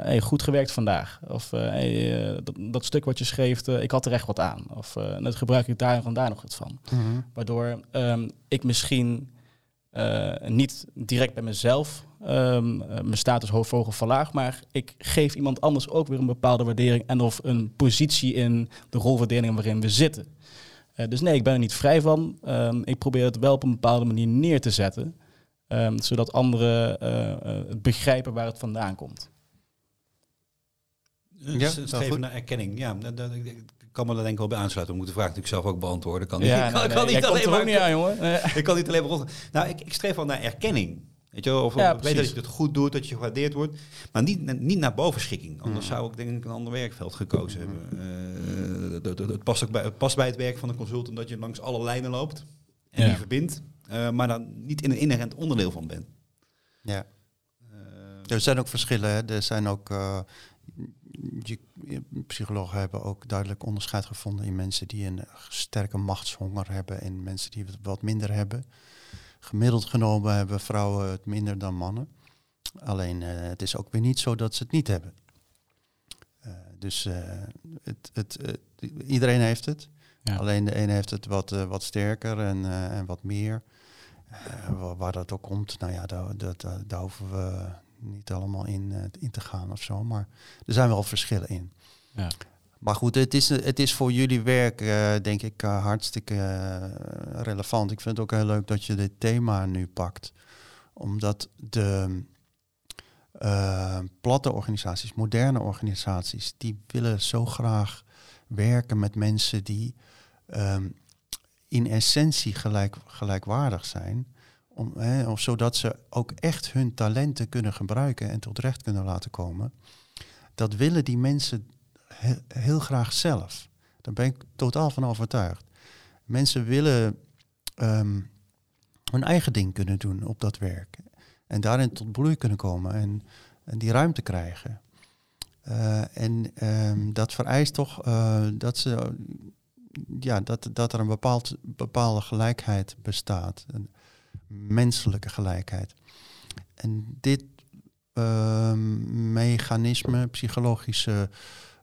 hey, 0.00 0.20
goed 0.20 0.42
gewerkt 0.42 0.72
vandaag. 0.72 1.20
Of 1.28 1.52
uh, 1.52 1.60
hey, 1.60 2.40
dat, 2.42 2.54
dat, 2.58 2.84
stuk 2.84 3.04
wat 3.04 3.18
je 3.18 3.24
schreef, 3.24 3.66
ik 3.66 3.90
had 3.90 4.06
er 4.06 4.12
echt 4.12 4.26
wat 4.26 4.40
aan. 4.40 4.64
Of 4.74 4.96
net 5.18 5.34
gebruik 5.34 5.68
ik 5.68 5.78
daar 5.78 6.06
en 6.06 6.12
daar 6.12 6.28
nog 6.28 6.42
wat 6.42 6.54
van. 6.54 6.78
Mm-hmm. 6.92 7.24
Waardoor 7.34 7.80
um, 7.92 8.30
ik 8.48 8.64
misschien 8.64 9.28
uh, 9.92 10.48
niet 10.48 10.86
direct 10.94 11.34
bij 11.34 11.42
mezelf 11.42 12.06
um, 12.22 12.76
mijn 12.78 13.16
status 13.16 13.50
of 13.50 13.96
verlaag, 13.96 14.32
maar 14.32 14.62
ik 14.72 14.94
geef 14.98 15.34
iemand 15.34 15.60
anders 15.60 15.88
ook 15.88 16.06
weer 16.06 16.18
een 16.18 16.26
bepaalde 16.26 16.64
waardering 16.64 17.02
en 17.06 17.20
of 17.20 17.40
een 17.42 17.74
positie 17.76 18.34
in 18.34 18.68
de 18.88 18.98
rolverdeling 18.98 19.54
waarin 19.54 19.80
we 19.80 19.88
zitten. 19.88 20.26
Uh, 20.96 21.06
dus 21.08 21.20
nee, 21.20 21.34
ik 21.34 21.44
ben 21.44 21.52
er 21.52 21.58
niet 21.58 21.72
vrij 21.72 22.00
van. 22.00 22.38
Um, 22.48 22.84
ik 22.84 22.98
probeer 22.98 23.24
het 23.24 23.38
wel 23.38 23.52
op 23.52 23.62
een 23.62 23.70
bepaalde 23.70 24.04
manier 24.04 24.26
neer 24.26 24.60
te 24.60 24.70
zetten, 24.70 25.16
um, 25.68 26.02
zodat 26.02 26.32
anderen 26.32 26.98
uh, 27.02 27.74
begrijpen 27.76 28.32
waar 28.32 28.46
het 28.46 28.58
vandaan 28.58 28.94
komt. 28.94 29.30
Ja, 31.34 31.68
streven 31.68 32.20
naar 32.20 32.32
erkenning. 32.32 32.78
Ja, 32.78 32.94
dat, 32.94 33.30
kan 33.92 34.06
me 34.06 34.14
daar 34.14 34.22
denk 34.22 34.32
ik 34.32 34.38
wel 34.38 34.48
bij 34.48 34.58
aansluiten. 34.58 34.94
We 34.94 35.00
moeten 35.00 35.14
de 35.14 35.20
vraag 35.20 35.36
natuurlijk 35.36 35.62
zelf 35.62 35.74
ook 35.74 35.80
beantwoorden. 35.80 36.28
Kan, 36.28 36.40
ja, 36.40 36.66
ik, 36.66 36.74
nee, 36.74 36.86
kan, 36.88 37.06
nee, 37.06 37.14
niet 37.14 37.24
alleen 37.24 37.50
maar, 37.50 37.64
niet 37.64 37.76
aan, 37.76 37.90
jongen. 37.90 38.20
Nee. 38.20 38.40
ik 38.54 38.64
kan 38.64 38.76
niet 38.76 38.88
alleen 38.88 39.08
maar. 39.08 39.26
Nou, 39.52 39.68
ik, 39.68 39.80
ik 39.80 39.92
streef 39.92 40.16
wel 40.16 40.24
naar 40.24 40.42
erkenning. 40.42 41.00
Weet 41.30 41.44
je 41.44 41.50
wel, 41.50 41.64
of 41.64 41.74
ja, 41.74 41.94
ik 41.94 42.02
weet 42.02 42.16
dat 42.16 42.28
je 42.28 42.34
het 42.34 42.46
goed 42.46 42.74
doet, 42.74 42.92
dat 42.92 43.08
je 43.08 43.14
gewaardeerd 43.14 43.52
wordt. 43.52 43.78
Maar 44.12 44.22
niet, 44.22 44.60
niet 44.60 44.78
naar 44.78 44.94
bovenschikking. 44.94 45.62
Anders 45.62 45.84
mm. 45.84 45.92
zou 45.92 46.10
ik 46.10 46.16
denk 46.16 46.30
ik 46.30 46.44
een 46.44 46.50
ander 46.50 46.72
werkveld 46.72 47.14
gekozen 47.14 47.60
mm. 47.60 47.66
hebben. 47.66 47.98
Uh, 48.88 48.92
het, 48.92 49.04
het, 49.04 49.18
het, 49.18 49.44
past 49.44 49.64
ook 49.64 49.70
bij, 49.70 49.82
het 49.82 49.98
past 49.98 50.16
bij 50.16 50.26
het 50.26 50.36
werk 50.36 50.58
van 50.58 50.68
een 50.68 50.76
consultant 50.76 51.16
dat 51.16 51.28
je 51.28 51.38
langs 51.38 51.60
alle 51.60 51.82
lijnen 51.84 52.10
loopt. 52.10 52.44
En 52.90 53.02
ja. 53.02 53.08
die 53.08 53.16
verbindt. 53.16 53.62
eh, 53.88 54.10
maar 54.10 54.28
dan 54.28 54.64
niet 54.64 54.82
in 54.82 54.90
een 54.90 54.98
inherent 54.98 55.34
onderdeel 55.34 55.70
van 55.70 55.86
bent. 55.86 56.06
Ja. 56.82 57.06
Eh, 57.70 57.76
Er 58.26 58.40
zijn 58.40 58.58
ook 58.58 58.68
verschillen. 58.68 59.10
Hè. 59.10 59.24
Er 59.24 59.42
zijn 59.42 59.68
ook. 59.68 59.90
Je, 61.42 61.58
psychologen 62.26 62.78
hebben 62.78 63.02
ook 63.02 63.28
duidelijk 63.28 63.64
onderscheid 63.64 64.06
gevonden 64.06 64.44
in 64.44 64.56
mensen 64.56 64.88
die 64.88 65.06
een 65.06 65.24
sterke 65.48 65.98
machtshonger 65.98 66.72
hebben 66.72 67.00
en 67.00 67.22
mensen 67.22 67.50
die 67.50 67.64
het 67.64 67.76
wat 67.82 68.02
minder 68.02 68.32
hebben. 68.32 68.64
Gemiddeld 69.40 69.84
genomen 69.84 70.34
hebben 70.34 70.60
vrouwen 70.60 71.10
het 71.10 71.26
minder 71.26 71.58
dan 71.58 71.74
mannen. 71.74 72.08
Alleen 72.78 73.22
eh, 73.22 73.28
het 73.32 73.62
is 73.62 73.76
ook 73.76 73.92
weer 73.92 74.00
niet 74.00 74.18
zo 74.18 74.34
dat 74.34 74.54
ze 74.54 74.62
het 74.62 74.72
niet 74.72 74.86
hebben. 74.86 75.14
Eh, 76.40 76.52
dus 76.78 77.06
eh, 77.06 77.42
het, 77.82 78.10
het, 78.12 78.38
iedereen 79.06 79.40
heeft 79.40 79.64
het. 79.64 79.88
Ja. 80.22 80.36
Alleen 80.36 80.64
de 80.64 80.74
ene 80.74 80.92
heeft 80.92 81.10
het 81.10 81.26
wat, 81.26 81.50
wat 81.50 81.82
sterker 81.82 82.38
en, 82.38 82.64
en 82.90 83.06
wat 83.06 83.22
meer. 83.22 83.62
Wa- 84.70 84.96
waar 84.96 85.12
dat 85.12 85.32
ook 85.32 85.42
komt, 85.42 85.78
nou 85.78 85.92
ja, 85.92 86.06
daar, 86.06 86.36
dat, 86.36 86.66
daar 86.86 87.00
hoeven 87.00 87.30
we 87.30 87.68
niet 88.00 88.32
allemaal 88.32 88.66
in, 88.66 88.92
eh, 88.92 89.02
in 89.18 89.30
te 89.30 89.40
gaan 89.40 89.72
of 89.72 89.82
zo. 89.82 90.04
Maar 90.04 90.28
er 90.66 90.72
zijn 90.72 90.88
wel 90.88 91.02
verschillen 91.02 91.48
in. 91.48 91.72
Ja. 92.10 92.30
Maar 92.78 92.94
goed, 92.94 93.14
het 93.14 93.34
is, 93.34 93.48
het 93.48 93.78
is 93.78 93.94
voor 93.94 94.12
jullie 94.12 94.40
werk, 94.40 94.80
eh, 94.80 95.14
denk 95.22 95.42
ik, 95.42 95.62
eh, 95.62 95.82
hartstikke 95.82 96.34
relevant. 97.32 97.90
Ik 97.90 98.00
vind 98.00 98.16
het 98.16 98.24
ook 98.24 98.38
heel 98.38 98.46
leuk 98.46 98.66
dat 98.66 98.84
je 98.84 98.94
dit 98.94 99.12
thema 99.18 99.66
nu 99.66 99.86
pakt. 99.86 100.32
Omdat 100.92 101.48
de 101.56 102.22
platte 104.20 104.52
organisaties, 104.52 105.14
moderne 105.14 105.60
organisaties, 105.60 106.54
die 106.56 106.80
willen 106.86 107.20
zo 107.20 107.46
graag 107.46 108.04
werken 108.46 108.98
met 108.98 109.14
mensen 109.14 109.64
die 109.64 109.94
ehm, 110.46 110.88
in 111.68 111.86
essentie 111.86 112.54
gelijk, 112.54 112.96
gelijkwaardig 113.06 113.84
zijn. 113.84 114.26
Om, 114.78 114.92
hè, 114.98 115.28
of 115.28 115.40
zodat 115.40 115.76
ze 115.76 115.96
ook 116.10 116.30
echt 116.30 116.72
hun 116.72 116.94
talenten 116.94 117.48
kunnen 117.48 117.72
gebruiken 117.72 118.30
en 118.30 118.40
tot 118.40 118.58
recht 118.58 118.82
kunnen 118.82 119.04
laten 119.04 119.30
komen. 119.30 119.72
Dat 120.54 120.74
willen 120.74 121.04
die 121.04 121.18
mensen 121.18 121.66
he- 122.14 122.42
heel 122.48 122.78
graag 122.78 123.12
zelf. 123.12 123.68
Daar 124.00 124.14
ben 124.14 124.26
ik 124.26 124.44
totaal 124.56 124.90
van 124.90 125.04
overtuigd. 125.04 125.64
Mensen 126.24 126.64
willen 126.64 127.18
ehm, 127.74 128.20
hun 129.10 129.24
eigen 129.24 129.52
ding 129.52 129.74
kunnen 129.74 129.98
doen 129.98 130.26
op 130.26 130.40
dat 130.40 130.58
werk. 130.58 130.98
En 131.46 131.60
daarin 131.60 131.92
tot 131.92 132.12
bloei 132.12 132.36
kunnen 132.36 132.58
komen 132.58 132.92
en, 132.92 133.22
en 133.64 133.78
die 133.78 133.90
ruimte 133.90 134.22
krijgen. 134.22 134.80
Eh, 135.60 136.16
en 136.16 136.50
ehm, 136.54 137.12
dat 137.12 137.32
vereist 137.32 137.74
toch 137.74 138.02
eh, 138.02 138.46
dat, 138.54 138.78
ze, 138.78 139.14
ja, 140.20 140.40
dat, 140.40 140.70
dat 140.72 140.92
er 140.92 141.00
een 141.00 141.06
bepaald, 141.06 141.56
bepaalde 141.60 142.20
gelijkheid 142.20 142.96
bestaat. 143.02 143.66
Menselijke 144.48 145.28
gelijkheid. 145.28 145.94
En 146.74 147.16
dit 147.20 147.44
ehm, 148.12 149.32
mechanisme, 149.32 150.26
psychologische 150.26 151.30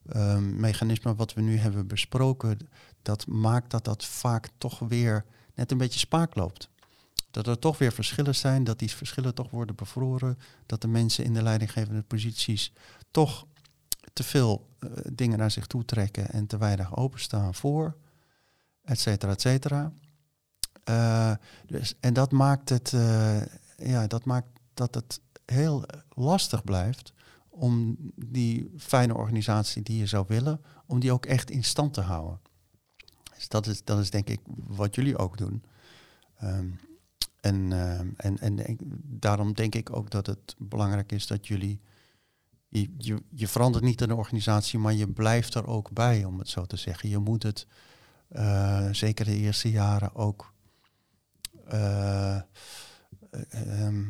ehm, 0.09 0.59
mechanisme 0.59 1.15
wat 1.15 1.33
we 1.33 1.41
nu 1.41 1.57
hebben 1.57 1.87
besproken, 1.87 2.57
dat 3.01 3.27
maakt 3.27 3.71
dat 3.71 3.85
dat 3.85 4.05
vaak 4.05 4.49
toch 4.57 4.79
weer 4.79 5.25
net 5.53 5.71
een 5.71 5.77
beetje 5.77 5.99
spaak 5.99 6.35
loopt. 6.35 6.69
Dat 7.31 7.47
er 7.47 7.59
toch 7.59 7.77
weer 7.77 7.91
verschillen 7.91 8.35
zijn, 8.35 8.63
dat 8.63 8.79
die 8.79 8.91
verschillen 8.91 9.35
toch 9.35 9.49
worden 9.49 9.75
bevroren, 9.75 10.37
dat 10.65 10.81
de 10.81 10.87
mensen 10.87 11.23
in 11.23 11.33
de 11.33 11.43
leidinggevende 11.43 12.01
posities 12.01 12.73
toch 13.11 13.45
te 14.13 14.23
veel 14.23 14.69
eh, 14.79 14.89
dingen 15.13 15.37
naar 15.37 15.51
zich 15.51 15.67
toe 15.67 15.85
trekken 15.85 16.29
en 16.29 16.47
te 16.47 16.57
weinig 16.57 16.95
openstaan 16.95 17.53
voor, 17.55 17.95
et 18.83 18.99
cetera, 18.99 19.31
et 19.31 19.41
cetera. 19.41 19.91
Eh, 20.85 21.31
dus, 21.67 21.93
en 21.99 22.13
dat 22.13 22.31
maakt 22.31 22.69
het, 22.69 22.93
eh, 22.93 23.41
ja, 23.77 24.07
dat 24.07 24.25
maakt 24.25 24.47
dat 24.73 24.95
het 24.95 25.19
heel 25.45 25.85
lastig 26.09 26.63
blijft 26.63 27.13
om 27.49 27.97
die 28.15 28.73
fijne 28.77 29.15
organisatie 29.15 29.83
die 29.83 29.97
je 29.97 30.05
zou 30.05 30.25
willen, 30.27 30.61
om 30.85 30.99
die 30.99 31.11
ook 31.11 31.25
echt 31.25 31.49
in 31.49 31.63
stand 31.63 31.93
te 31.93 32.01
houden. 32.01 32.39
Dus 33.35 33.47
dat 33.47 33.67
is, 33.67 33.83
dat 33.83 33.99
is 33.99 34.09
denk 34.09 34.29
ik 34.29 34.39
wat 34.67 34.95
jullie 34.95 35.17
ook 35.17 35.37
doen. 35.37 35.63
Ehm, 36.37 36.67
en, 37.41 37.71
ehm, 37.73 38.07
en, 38.17 38.37
en 38.39 38.69
ik- 38.69 38.79
daarom 39.03 39.53
denk 39.53 39.75
ik 39.75 39.95
ook 39.95 40.09
dat 40.09 40.25
het 40.25 40.55
belangrijk 40.57 41.11
is 41.11 41.27
dat 41.27 41.47
jullie. 41.47 41.79
Je, 42.67 42.93
je, 42.97 43.23
je 43.29 43.47
verandert 43.47 43.83
niet 43.83 44.01
in 44.01 44.07
de 44.07 44.15
organisatie, 44.15 44.79
maar 44.79 44.93
je 44.93 45.07
blijft 45.07 45.53
er 45.53 45.67
ook 45.67 45.91
bij, 45.91 46.23
om 46.23 46.39
het 46.39 46.49
zo 46.49 46.65
te 46.65 46.77
zeggen. 46.77 47.09
Je 47.09 47.17
moet 47.17 47.43
het 47.43 47.67
eh, 48.27 48.87
zeker 48.91 49.25
de 49.25 49.35
eerste 49.37 49.71
jaren 49.71 50.15
ook 50.15 50.53
eh, 51.67 52.35
eh, 52.35 52.41
ehm, 53.49 54.03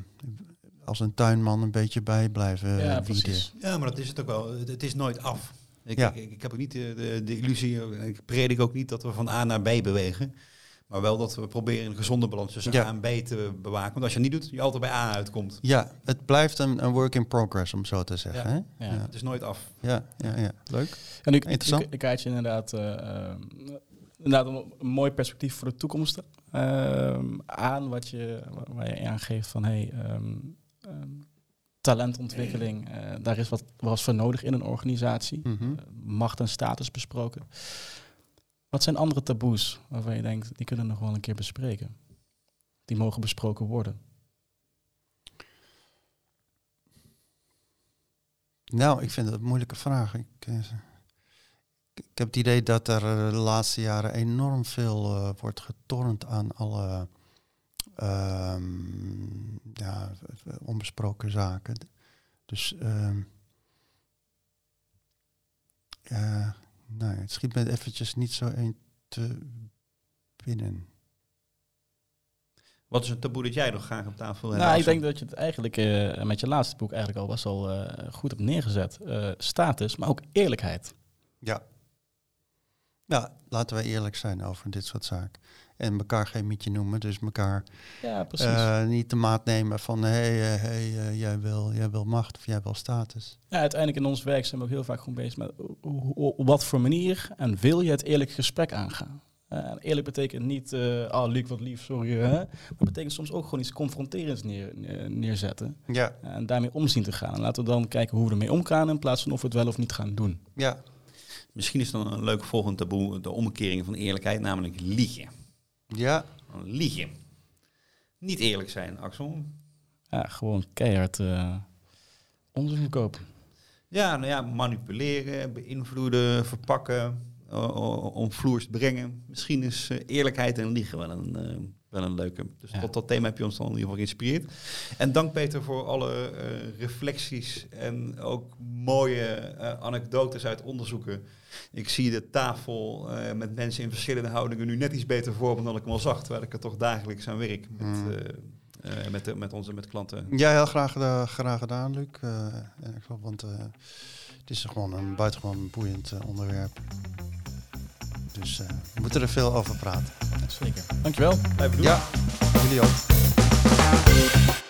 als 0.85 0.99
een 0.99 1.13
tuinman 1.13 1.61
een 1.61 1.71
beetje 1.71 2.01
bij 2.01 2.29
blijven 2.29 2.69
ja, 2.69 2.75
wieden. 2.77 3.03
precies. 3.03 3.53
Ja, 3.59 3.77
maar 3.77 3.89
dat 3.89 3.97
is 3.97 4.07
het 4.07 4.19
ook 4.19 4.27
wel. 4.27 4.57
Het, 4.59 4.83
is 4.83 4.95
nooit 4.95 5.23
af. 5.23 5.53
Ik, 5.83 5.97
Ja. 5.97 6.13
ik, 6.13 6.31
ik 6.31 6.41
heb 6.41 6.51
ook 6.51 6.57
niet 6.57 6.71
de, 6.71 6.93
de, 6.95 7.23
de 7.23 7.37
illusie, 7.37 7.81
eh, 7.81 8.07
ik 8.07 8.25
predik 8.25 8.59
ook 8.59 8.73
niet 8.73 8.89
dat 8.89 9.03
we 9.03 9.11
van 9.11 9.29
A 9.29 9.43
naar 9.43 9.61
B 9.61 9.83
bewegen. 9.83 10.35
Maar 10.87 11.01
wel 11.01 11.17
dat 11.17 11.35
we 11.35 11.47
proberen 11.47 11.85
een 11.85 11.95
gezonde 11.95 12.27
balans 12.27 12.53
tussen 12.53 12.71
Ja. 12.71 12.85
A 12.85 12.87
en 12.87 12.99
B 12.99 13.25
te 13.25 13.51
bewaken. 13.61 13.91
Want 13.93 14.03
als 14.03 14.13
je 14.13 14.19
het 14.19 14.31
niet 14.31 14.41
doet, 14.41 14.51
je 14.51 14.61
altijd 14.61 14.81
bij 14.81 14.91
A 14.91 15.13
uitkomt. 15.13 15.59
Ja, 15.61 15.91
het 16.03 16.25
blijft 16.25 16.59
een, 16.59 16.83
een 16.83 16.91
work 16.91 17.15
in 17.15 17.27
progress, 17.27 17.73
om 17.73 17.85
zo 17.85 18.03
te 18.03 18.17
zeggen. 18.17 18.49
Ja. 18.49 18.63
Hè? 18.77 18.85
Ja. 18.85 18.93
Ja. 18.93 19.01
Het 19.01 19.13
is 19.13 19.21
nooit 19.21 19.43
af. 19.43 19.71
Ja, 19.79 20.05
ja, 20.17 20.37
ja. 20.37 20.51
Leuk. 20.71 20.97
En 21.23 21.33
ik, 21.33 21.43
ik, 21.43 21.51
Interessant. 21.51 21.83
ik, 21.93 22.03
ik 22.03 22.19
je 22.19 22.29
inderdaad, 22.29 22.73
eh, 22.73 22.93
eh, 22.93 23.35
inderdaad 24.25 24.53
een, 24.53 24.73
een 24.79 24.87
mooi 24.87 25.11
perspectief 25.11 25.53
voor 25.55 25.69
de 25.69 25.75
toekomst 25.75 26.21
ehm, 26.51 27.37
aan, 27.45 27.89
wat 27.89 28.07
je, 28.09 28.43
waar- 28.73 28.99
je 28.99 29.09
aangeeft 29.09 29.47
van 29.47 29.63
hey, 29.63 29.89
ehm, 29.93 30.35
ehm, 30.81 31.09
talentontwikkeling, 31.81 32.89
eh, 32.89 33.15
daar 33.21 33.37
is 33.37 33.49
wat 33.49 33.63
was 33.77 34.03
voor 34.03 34.13
nodig 34.13 34.43
in 34.43 34.53
een 34.53 34.63
organisatie. 34.63 35.39
Mhm. 35.43 35.63
Eh, 35.63 35.85
macht 36.03 36.39
en 36.39 36.47
status 36.47 36.91
besproken. 36.91 37.41
Wat 38.69 38.83
zijn 38.83 38.95
andere 38.97 39.23
taboes 39.23 39.79
waarvan 39.89 40.15
je 40.15 40.21
denkt, 40.21 40.57
die 40.57 40.65
kunnen 40.65 40.85
we 40.85 40.91
nog 40.91 40.99
wel 41.01 41.13
een 41.13 41.19
keer 41.19 41.35
bespreken? 41.35 41.95
Die 42.85 42.97
mogen 42.97 43.21
besproken 43.21 43.65
worden. 43.65 43.99
Nou, 48.65 49.01
ik 49.03 49.11
vind 49.11 49.27
het 49.29 49.35
een 49.35 49.45
moeilijke 49.47 49.75
vraag. 49.75 50.13
Ik, 50.13 50.27
eh, 50.39 50.55
ik 51.99 52.17
heb 52.17 52.27
het 52.27 52.35
idee 52.35 52.63
dat 52.63 52.87
er 52.87 53.03
eh, 53.05 53.29
de 53.29 53.35
laatste 53.35 53.81
jaren 53.81 54.13
enorm 54.13 54.65
veel 54.65 55.15
eh, 55.15 55.29
wordt 55.39 55.59
getornd 55.59 56.25
aan 56.25 56.51
alle 56.55 57.07
ehm, 57.95 59.55
ja, 59.73 60.11
onbesproken 60.59 61.31
zaken. 61.31 61.87
Dus 62.45 62.75
ehm, 62.77 63.21
ja, 66.01 66.55
nou, 66.85 67.15
het 67.15 67.31
schiet 67.31 67.55
me 67.55 67.71
eventjes 67.71 68.15
niet 68.15 68.33
zo 68.33 68.45
een 68.45 68.77
te 69.07 69.37
binnen. 70.43 70.87
Wat 72.87 73.03
is 73.03 73.09
een 73.09 73.19
taboe 73.19 73.43
dat 73.43 73.53
jij 73.53 73.69
nog 73.69 73.85
graag 73.85 74.07
op 74.07 74.15
tafel 74.15 74.49
hebt? 74.49 74.63
Nou, 74.63 74.79
ik 74.79 74.85
denk 74.85 75.01
dat 75.01 75.19
je 75.19 75.25
het 75.25 75.33
eigenlijk 75.33 75.77
eh, 75.77 76.23
met 76.23 76.39
je 76.39 76.47
laatste 76.47 76.75
boek 76.75 76.91
eigenlijk 76.91 77.21
al 77.21 77.27
best 77.27 77.43
wel 77.43 77.71
eh, 77.71 78.13
goed 78.13 78.31
hebt 78.31 78.43
neergezet. 78.43 78.99
Eh, 79.05 79.31
status, 79.37 79.95
maar 79.95 80.09
ook 80.09 80.21
eerlijkheid. 80.31 80.95
Ja. 81.39 81.61
Ja, 83.07 83.31
laten 83.49 83.77
we 83.77 83.83
eerlijk 83.83 84.15
zijn 84.15 84.43
over 84.43 84.69
dit 84.69 84.85
soort 84.85 85.05
zaken. 85.05 85.41
En 85.77 85.97
elkaar 85.97 86.27
geen 86.27 86.47
mietje 86.47 86.71
noemen, 86.71 86.99
dus 86.99 87.19
elkaar 87.19 87.63
Ja, 88.01 88.27
eh, 88.31 88.85
niet 88.87 89.09
de 89.09 89.15
maat 89.15 89.45
nemen 89.45 89.79
van 89.79 90.03
hé, 90.03 90.09
hey, 90.09 90.57
hey, 90.57 90.97
eh, 90.99 91.19
jij, 91.19 91.39
wil, 91.39 91.73
jij 91.73 91.89
wil 91.89 92.03
macht 92.05 92.37
of 92.37 92.45
jij 92.45 92.61
wil 92.61 92.73
status. 92.73 93.39
ja, 93.49 93.59
uiteindelijk 93.59 94.01
in 94.03 94.05
ons 94.09 94.23
werk 94.23 94.45
zijn 94.45 94.59
we 94.61 94.65
ook 94.67 94.73
heel 94.73 94.83
vaak 94.83 94.99
gewoon 94.99 95.13
bezig 95.15 95.37
met 95.37 95.51
op 96.15 96.47
wat 96.47 96.63
voor 96.63 96.81
manier 96.81 97.29
en 97.37 97.57
wil 97.59 97.81
je 97.81 97.91
het 97.91 98.03
eerlijk 98.03 98.31
gesprek 98.31 98.73
aangaan. 98.73 99.21
Eh, 99.47 99.59
en 99.69 99.77
eerlijk 99.77 100.05
betekent 100.05 100.45
niet, 100.45 100.73
eh 100.73 100.79
oh 101.11 101.25
Luc, 101.27 101.47
wat 101.47 101.59
lief, 101.59 101.81
sorry. 101.83 102.11
Hè? 102.11 102.31
Maar 102.31 102.47
het 102.67 102.77
betekent 102.77 103.13
soms 103.13 103.31
ook 103.31 103.43
gewoon 103.43 103.59
iets 103.59 103.71
confronterends 103.71 104.43
neer, 104.43 104.71
neer- 104.75 105.09
neerzetten. 105.11 105.77
Ja, 105.87 106.15
En 106.21 106.45
daarmee 106.45 106.73
omzien 106.73 107.03
te 107.03 107.11
gaan. 107.11 107.33
En 107.33 107.41
laten 107.41 107.63
we 107.63 107.69
dan 107.69 107.87
kijken 107.87 108.17
hoe 108.17 108.25
we 108.25 108.31
ermee 108.31 108.51
omgaan 108.51 108.89
in 108.89 108.99
plaats 108.99 109.23
van 109.23 109.31
of 109.31 109.41
we 109.41 109.47
het 109.47 109.55
wel 109.55 109.67
of 109.67 109.77
niet 109.77 109.91
gaan 109.91 110.15
doen. 110.15 110.39
ja. 110.55 110.77
Misschien 111.55 111.79
is 111.79 111.91
dan 111.91 112.13
een 112.13 112.23
leuk 112.23 112.43
volgend 112.43 112.77
taboe 112.77 113.19
de 113.19 113.29
omkering 113.29 113.85
van 113.85 113.93
eerlijkheid, 113.93 114.41
namelijk 114.41 114.79
liegen. 114.79 115.29
Ja, 115.87 116.25
Liegen. 116.63 117.09
Niet 118.17 118.39
eerlijk 118.39 118.69
zijn, 118.69 118.99
Axel. 118.99 119.45
Ja, 120.09 120.23
gewoon 120.23 120.65
keihard 120.73 121.19
eh 121.19 121.55
onzin 122.51 122.77
verkopen. 122.77 123.21
Ja, 123.87 124.17
nou 124.17 124.27
ja, 124.27 124.41
manipuleren, 124.41 125.53
beïnvloeden, 125.53 126.45
verpakken, 126.45 127.33
uh, 127.51 128.15
omvloers 128.15 128.67
brengen. 128.67 129.23
Misschien 129.27 129.63
is 129.63 129.89
eh, 129.89 129.99
eerlijkheid 130.05 130.57
en 130.57 130.71
liegen 130.71 130.97
wel 130.97 131.09
een 131.09 131.35
eh, 131.35 131.57
wel 131.95 132.03
een 132.03 132.15
leuke. 132.15 132.45
Dus 132.59 132.71
Ja. 132.71 132.79
tot 132.79 132.93
dat 132.93 133.07
thema 133.07 133.25
heb 133.27 133.37
je 133.37 133.43
ons 133.43 133.57
dan 133.57 133.65
in 133.65 133.71
ieder 133.77 133.89
geval 133.89 134.03
geïnspireerd. 134.05 134.51
En 134.97 135.11
dank 135.11 135.31
Peter 135.33 135.63
voor 135.63 135.85
alle 135.85 136.29
eh, 136.29 136.79
reflecties 136.79 137.65
en 137.69 138.19
ook 138.19 138.53
mooie 138.73 139.25
eh, 139.25 139.79
anekdotes 139.79 140.45
uit 140.45 140.61
onderzoeken. 140.61 141.23
Ik 141.71 141.89
zie 141.89 142.11
de 142.11 142.29
tafel 142.29 143.09
eh, 143.11 143.33
met 143.33 143.55
mensen 143.55 143.83
in 143.83 143.89
verschillende 143.89 144.29
houdingen 144.29 144.67
nu 144.67 144.75
net 144.75 144.93
iets 144.93 145.05
beter 145.05 145.33
voor 145.33 145.63
dan 145.63 145.75
ik 145.75 145.83
hem 145.83 145.91
al 145.91 145.99
zag. 145.99 146.19
Terwijl 146.23 146.43
ik 146.43 146.53
er 146.53 146.59
toch 146.59 146.77
dagelijks 146.77 147.27
aan 147.29 147.37
werk 147.37 147.67
met, 147.77 147.87
Mm. 147.87 148.11
eh, 148.11 149.05
eh, 149.05 149.11
met, 149.11 149.25
de, 149.25 149.35
met 149.35 149.53
onze 149.53 149.73
met 149.73 149.87
klanten. 149.87 150.27
Ja, 150.37 150.51
heel 150.51 150.65
graag, 150.65 150.91
graag 151.29 151.59
gedaan, 151.59 151.93
Luc. 151.93 152.07
Want 153.07 153.41
het 153.41 154.49
is 154.49 154.65
gewoon 154.65 154.93
een 154.93 155.15
buitengewoon 155.15 155.69
boeiend 155.71 156.13
onderwerp. 156.25 156.79
Dus 158.39 158.59
uh, 158.59 158.67
we 158.93 159.01
moeten 159.01 159.21
er 159.21 159.29
veel 159.29 159.55
over 159.55 159.75
praten. 159.75 160.07
Zeker. 160.47 160.83
Dankjewel. 161.01 161.39
Blijf 161.55 161.71
doen. 161.71 161.81
Ja, 161.81 161.99
jullie 162.61 162.81
ook. 162.81 164.64